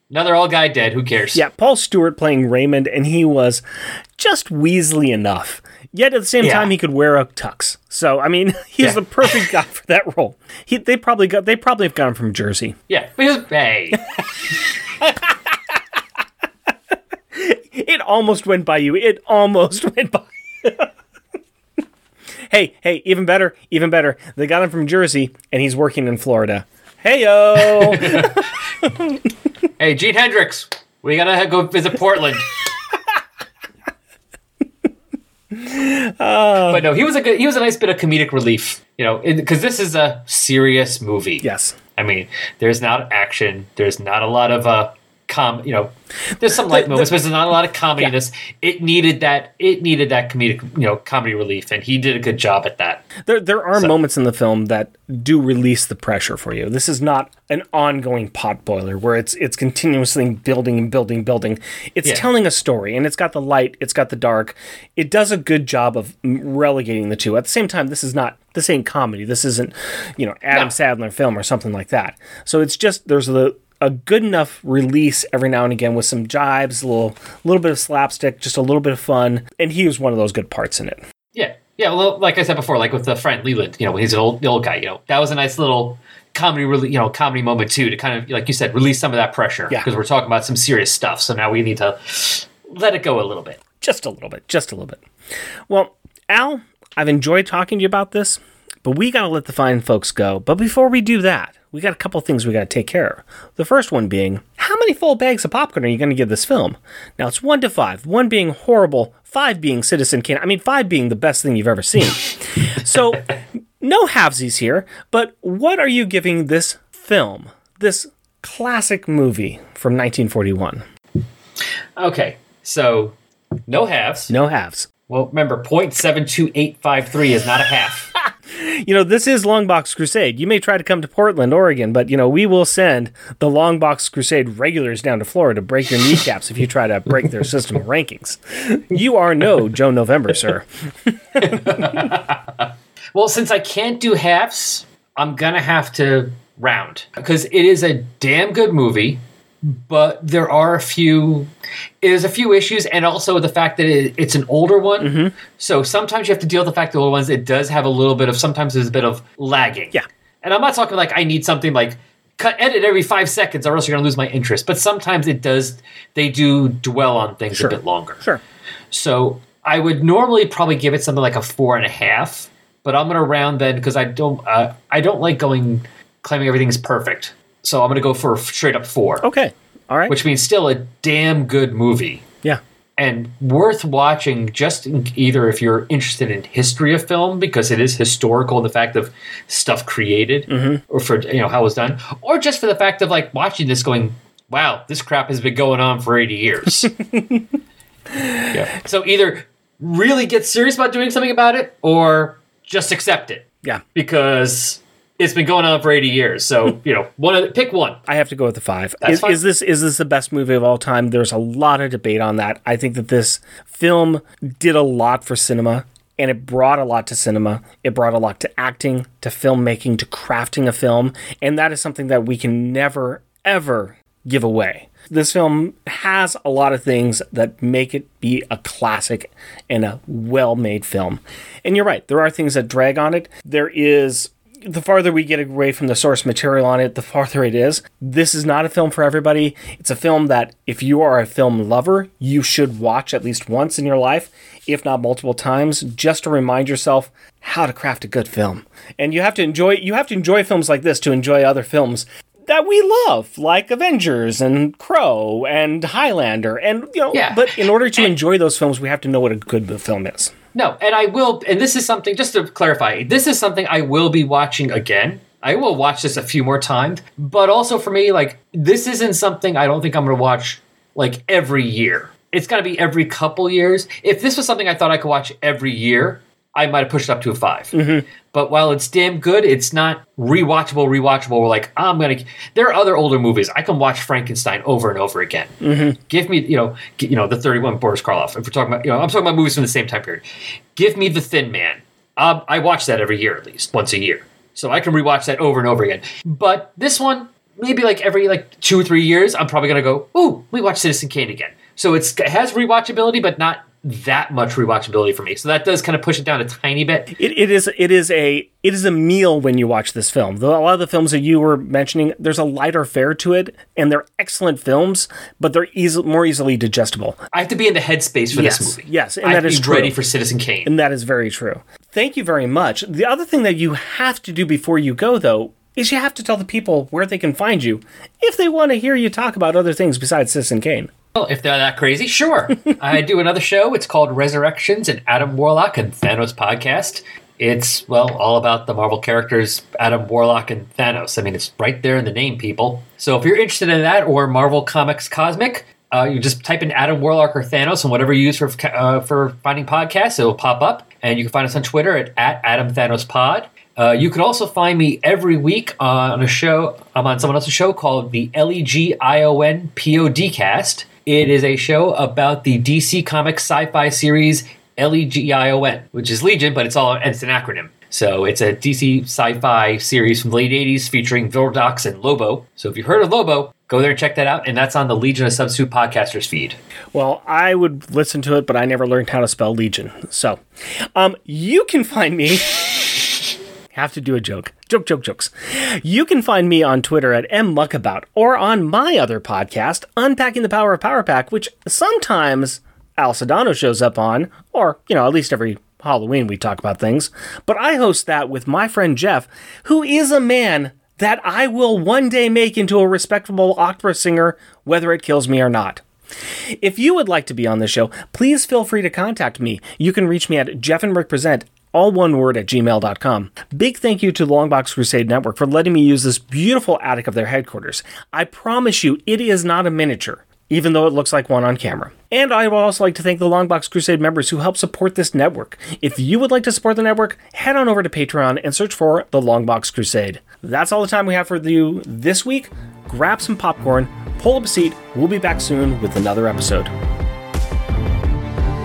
[0.10, 0.94] another old guy dead.
[0.94, 1.36] Who cares?
[1.36, 3.62] yeah, Paul Stewart playing Raymond, and he was
[4.18, 5.62] just Weasley enough.
[5.92, 6.54] Yet at the same Yeah.
[6.54, 7.78] time, he could wear a tux.
[7.90, 8.92] So I mean, he's Yeah.
[8.94, 10.38] the perfect guy for that role.
[10.66, 12.76] He, they probably got they probably have got him from Jersey.
[12.88, 13.10] yeah.
[13.18, 13.92] Was, hey,
[17.72, 18.96] It almost went by you.
[18.96, 20.22] It almost went by.
[22.52, 24.18] hey, hey, even better, even better.
[24.36, 26.66] They got him from Jersey, and he's working in Florida.
[27.02, 27.94] Hey yo!
[29.80, 30.70] hey, Gene Hendricks,
[31.02, 32.36] we gotta go visit Portland.
[36.18, 39.06] but no, he was a good, he was a nice bit of comedic relief, you
[39.06, 41.42] know, because this is a serious movie.
[41.44, 42.28] yes, I mean,
[42.60, 43.66] there's not action.
[43.76, 44.94] There's not a lot of uh,
[45.30, 45.64] com.
[45.66, 45.90] You know,
[46.40, 48.32] there's some light moments, but there's not a lot of comedy in this.
[48.62, 49.56] It needed that.
[49.60, 52.78] It needed that comedic, you know, comedy relief, and he did a good job at
[52.80, 53.06] that.
[53.26, 54.92] There, there are moments in the film that
[55.24, 56.70] do release the pressure for you.
[56.70, 61.60] This is not an ongoing pot boiler where it's it's continuously building and building, building.
[61.96, 62.16] It's Yeah.
[62.16, 64.56] telling a story, and it's got the light, it's got the dark.
[64.98, 67.38] It does a good job of relegating the two.
[67.38, 69.24] At the same time, this is not this ain't comedy.
[69.26, 69.74] This isn't,
[70.18, 70.70] you know, Adam No.
[70.70, 72.18] Sandler film or something like that.
[72.46, 76.28] So it's just there's a a good enough release every now and again with some
[76.28, 79.86] jibes, a little little bit of slapstick, just a little bit of fun, and he
[79.86, 81.02] was one of those good parts in it.
[81.34, 81.94] Yeah, yeah.
[81.94, 84.20] Well, like I said before, like with the friend Leland, you know, when he's an
[84.20, 85.98] old old guy, you know, that was a nice little
[86.34, 89.12] comedy, really, you know, comedy moment too to kind of, like you said, release some
[89.12, 89.68] of that pressure.
[89.72, 89.80] Yeah.
[89.80, 91.22] because we're talking about some serious stuff.
[91.22, 91.98] So now we need to
[92.70, 93.62] let it go a little bit.
[93.82, 95.02] just a little bit, just a little bit.
[95.68, 95.96] Well,
[96.28, 96.62] Al,
[96.98, 98.40] I've enjoyed talking to you about this,
[98.84, 100.40] but we got to let the fine folks go.
[100.40, 103.08] But before we do that, we got a couple things we got to take care
[103.08, 103.24] of.
[103.56, 106.30] The first one being, how many full bags of popcorn are you going to give
[106.30, 106.78] this film?
[107.18, 110.40] Now it's one to five, one being horrible, five being Citizen Kane.
[110.40, 112.04] I mean, five being the best thing you've ever seen.
[112.84, 113.14] so,
[113.82, 117.50] no halvesies here, but what are you giving this film,
[117.80, 118.08] this
[118.42, 120.84] classic movie from 1941?
[121.98, 123.14] Okay, so
[123.68, 124.30] no halves.
[124.30, 124.88] No halves.
[125.08, 128.12] Well, remember, point seven two eight five three is not a half.
[128.86, 130.40] You know, this is Longbox Crusade.
[130.40, 133.48] You may try to come to Portland, Oregon, but you know, we will send the
[133.48, 137.32] Longbox Crusade regulars down to Florida to break your kneecaps if you try to break
[137.32, 138.38] their system of rankings.
[138.90, 140.66] You are no Joe November, sir.
[143.14, 144.86] well, since I can't do halves,
[145.18, 149.20] I'm gonna have to round because it is a damn good movie.
[149.62, 151.48] But there are a few,
[152.02, 155.02] there's a few issues, and also the fact that it, it's an older one.
[155.02, 155.38] Mm-hmm.
[155.58, 157.30] So sometimes you have to deal with the fact that older ones.
[157.30, 159.90] It does have a little bit of sometimes there's a bit of lagging.
[159.92, 160.06] Yeah.
[160.44, 161.98] And I'm not talking like I need something like
[162.38, 164.66] cut edit every five seconds or else you're gonna lose my interest.
[164.66, 165.82] But sometimes it does.
[166.14, 167.68] They do dwell on things Sure.
[167.68, 168.16] a bit longer.
[168.22, 168.40] Sure.
[168.90, 172.50] So I would normally probably give it something like a four and a half,
[172.84, 175.86] but I'm gonna round then because I don't uh, I don't like going
[176.22, 177.34] claiming everything's perfect.
[177.70, 179.54] So I'm gonna go for straight up four, Okay.
[179.90, 180.10] All right.
[180.10, 182.60] which means still a damn good movie yeah.
[182.98, 184.52] and worth watching.
[184.52, 188.70] Just in, either if you're interested in history of film because it is historical the
[188.70, 189.14] fact of
[189.48, 190.84] stuff created mm-hmm.
[190.92, 193.32] or for you know how it was done, or just for the fact of like
[193.36, 194.16] watching this going,
[194.50, 196.86] wow, this crap has been going on for 80 years.
[198.14, 198.82] yeah.
[198.88, 199.46] So either
[199.80, 203.82] really get serious about doing something about it or just accept it Yeah.
[203.94, 204.82] because
[205.20, 206.46] it's been going on for 80 years.
[206.46, 207.98] So, you know, one of the, pick one.
[208.08, 208.96] I have to go with the five.
[209.08, 211.10] Is, is this is this the best movie of all time?
[211.10, 212.62] There's a lot of debate on that.
[212.66, 214.22] I think that this film
[214.58, 215.86] did a lot for cinema,
[216.18, 217.62] and it brought a lot to cinema.
[217.84, 221.82] It brought a lot to acting, to filmmaking, to crafting a film, and that is
[221.82, 223.98] something that we can never ever
[224.28, 224.90] give away.
[225.10, 229.32] This film has a lot of things that make it be a classic
[229.70, 231.20] and a well-made film.
[231.64, 233.28] And you're right, there are things that drag on it.
[233.44, 234.30] There is
[234.66, 237.82] the farther we get away from the source material on it, the farther it is.
[238.02, 239.56] This is not a film for everybody.
[239.80, 243.50] It's a film that, if you are a film lover, you should watch at least
[243.50, 244.32] once in your life,
[244.68, 248.66] if not multiple times, just to remind yourself how to craft a good film.
[248.98, 251.64] And you have to enjoy you have to enjoy films like this to enjoy other
[251.64, 252.06] films
[252.48, 256.58] that we love, like Avengers and Crow and Highlander.
[256.58, 257.34] And you know, Yeah.
[257.36, 260.08] but in order to enjoy those films, we have to know what a good film
[260.08, 260.32] is.
[260.54, 263.82] No, and I will, and this is something, just to clarify, this is something I
[263.82, 265.22] will be watching again.
[265.42, 269.14] I will watch this a few more times, but also for me, like, this isn't
[269.14, 270.60] something I don't think I'm going to watch
[270.96, 272.10] like every year.
[272.32, 273.88] It's got to be every couple years.
[274.04, 276.22] If this was something I thought I could watch every year,
[276.56, 278.08] I might have pushed it up to a 5 mm-hmm.
[278.32, 281.42] But while it's damn good, it's not rewatchable, rewatchable.
[281.42, 282.20] We're like, ah, I'm gonna.
[282.54, 285.48] There are other older movies I can watch Frankenstein over and over again.
[285.60, 286.00] Mm-hmm.
[286.10, 288.38] Give me, you know, you know, the 31 Boris Karloff.
[288.38, 290.24] If we're talking about, you know, I'm talking about movies from the same time period.
[290.76, 291.82] Give me The Thin Man.
[292.18, 295.26] Um, I watch that every year at least once a year, so I can rewatch
[295.26, 296.02] that over and over again.
[296.24, 300.08] But this one, maybe like every like two or three years, I'm probably gonna go,
[300.16, 301.52] ooh, we watch Citizen Kane again.
[301.76, 305.36] So it's, it has rewatchability, but not that much rewatchability for me.
[305.36, 307.16] So that does kind of push it down a tiny bit.
[307.20, 310.38] It, it is it is a it is a meal when you watch this film.
[310.38, 313.34] Though a lot of the films that you were mentioning, there's a lighter fare to
[313.34, 315.08] it, and they're excellent films,
[315.40, 318.58] but they're easy, more easily digestible, I have to be in the headspace for Yes,
[318.58, 318.90] this movie.
[318.92, 320.64] yes, and I have that to is be ready for Citizen Kane.
[320.68, 321.62] and that is very true.
[321.92, 322.82] Thank you very much.
[322.88, 326.14] The other thing that you have to do before you go, though, is you have
[326.16, 327.80] to tell the people where they can find you
[328.22, 330.92] if they want to hear you talk about other things besides Citizen Kane.
[331.20, 332.50] Well, if they're that crazy, sure.
[332.80, 333.74] I do another show.
[333.74, 337.04] It's called Resurrections, and Adam Warlock and Thanos podcast.
[337.38, 341.20] It's, well, all about the Marvel characters Adam Warlock and Thanos.
[341.20, 342.84] I mean, it's right there in the name, people.
[342.96, 346.72] So if you're interested in that or Marvel Comics Cosmic, uh, you just type in
[346.72, 350.36] Adam Warlock or Thanos and whatever you use for uh, for finding podcasts, it will
[350.36, 350.90] pop up.
[351.02, 353.50] And you can find us on Twitter at, at Adam Thanos Pod.
[353.78, 356.78] Uh, you can also find me every week on a show.
[356.96, 360.08] I'm on someone else's show called the L E G I O N P O
[360.08, 360.86] D Cast.
[361.06, 364.48] It is a show about the DC Comics sci-fi series
[364.78, 367.70] L E G I O N, which is Legion, but it's all it's an acronym.
[367.90, 372.46] So it's a DC sci-fi series from the late '80s featuring Vril Dox and Lobo.
[372.56, 374.48] So if you've heard of Lobo, go there and check that out.
[374.48, 376.56] And that's on the Legion of Substitute Podcasters feed.
[376.94, 379.92] Well, I would listen to it, but I never learned how to spell Legion.
[380.12, 380.40] So,
[380.96, 382.38] um, you can find me.
[383.80, 384.54] have to do a joke.
[384.68, 385.32] Joke, joke, jokes.
[385.82, 390.50] You can find me on Twitter at mmuckabout or on my other podcast, Unpacking the
[390.50, 392.62] Power of Power Pack, which sometimes
[392.98, 396.80] Al Sedano shows up on, or, you know, at least every Halloween we talk about
[396.80, 397.10] things.
[397.46, 399.28] But I host that with my friend Jeff,
[399.64, 404.38] who is a man that I will one day make into a respectable opera singer,
[404.66, 405.82] whether it kills me or not.
[406.62, 409.60] If you would like to be on the show, please feel free to contact me.
[409.78, 413.32] You can reach me at Jeff and Rick Present, all one word at gmail.com.
[413.56, 417.08] Big thank you to the Longbox Crusade Network for letting me use this beautiful attic
[417.08, 417.84] of their headquarters.
[418.12, 421.58] I promise you, it is not a miniature even though it looks like one on
[421.58, 421.92] camera.
[422.12, 425.14] And I would also like to thank the Longbox Crusade members who help support this
[425.14, 425.58] network.
[425.82, 428.74] If you would like to support the network, head on over to Patreon and search
[428.74, 430.22] for the Longbox Crusade.
[430.42, 432.50] That's all the time we have for you this week.
[432.88, 436.68] Grab some popcorn, pull up a seat, we'll be back soon with another episode.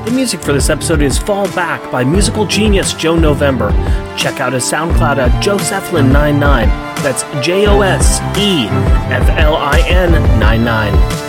[0.05, 3.71] The music for this episode is Fall Back by musical genius Joe November.
[4.19, 6.67] Check out his SoundCloud at Joseflin99.
[7.03, 8.67] That's J O S E
[9.11, 11.24] F L I N 99.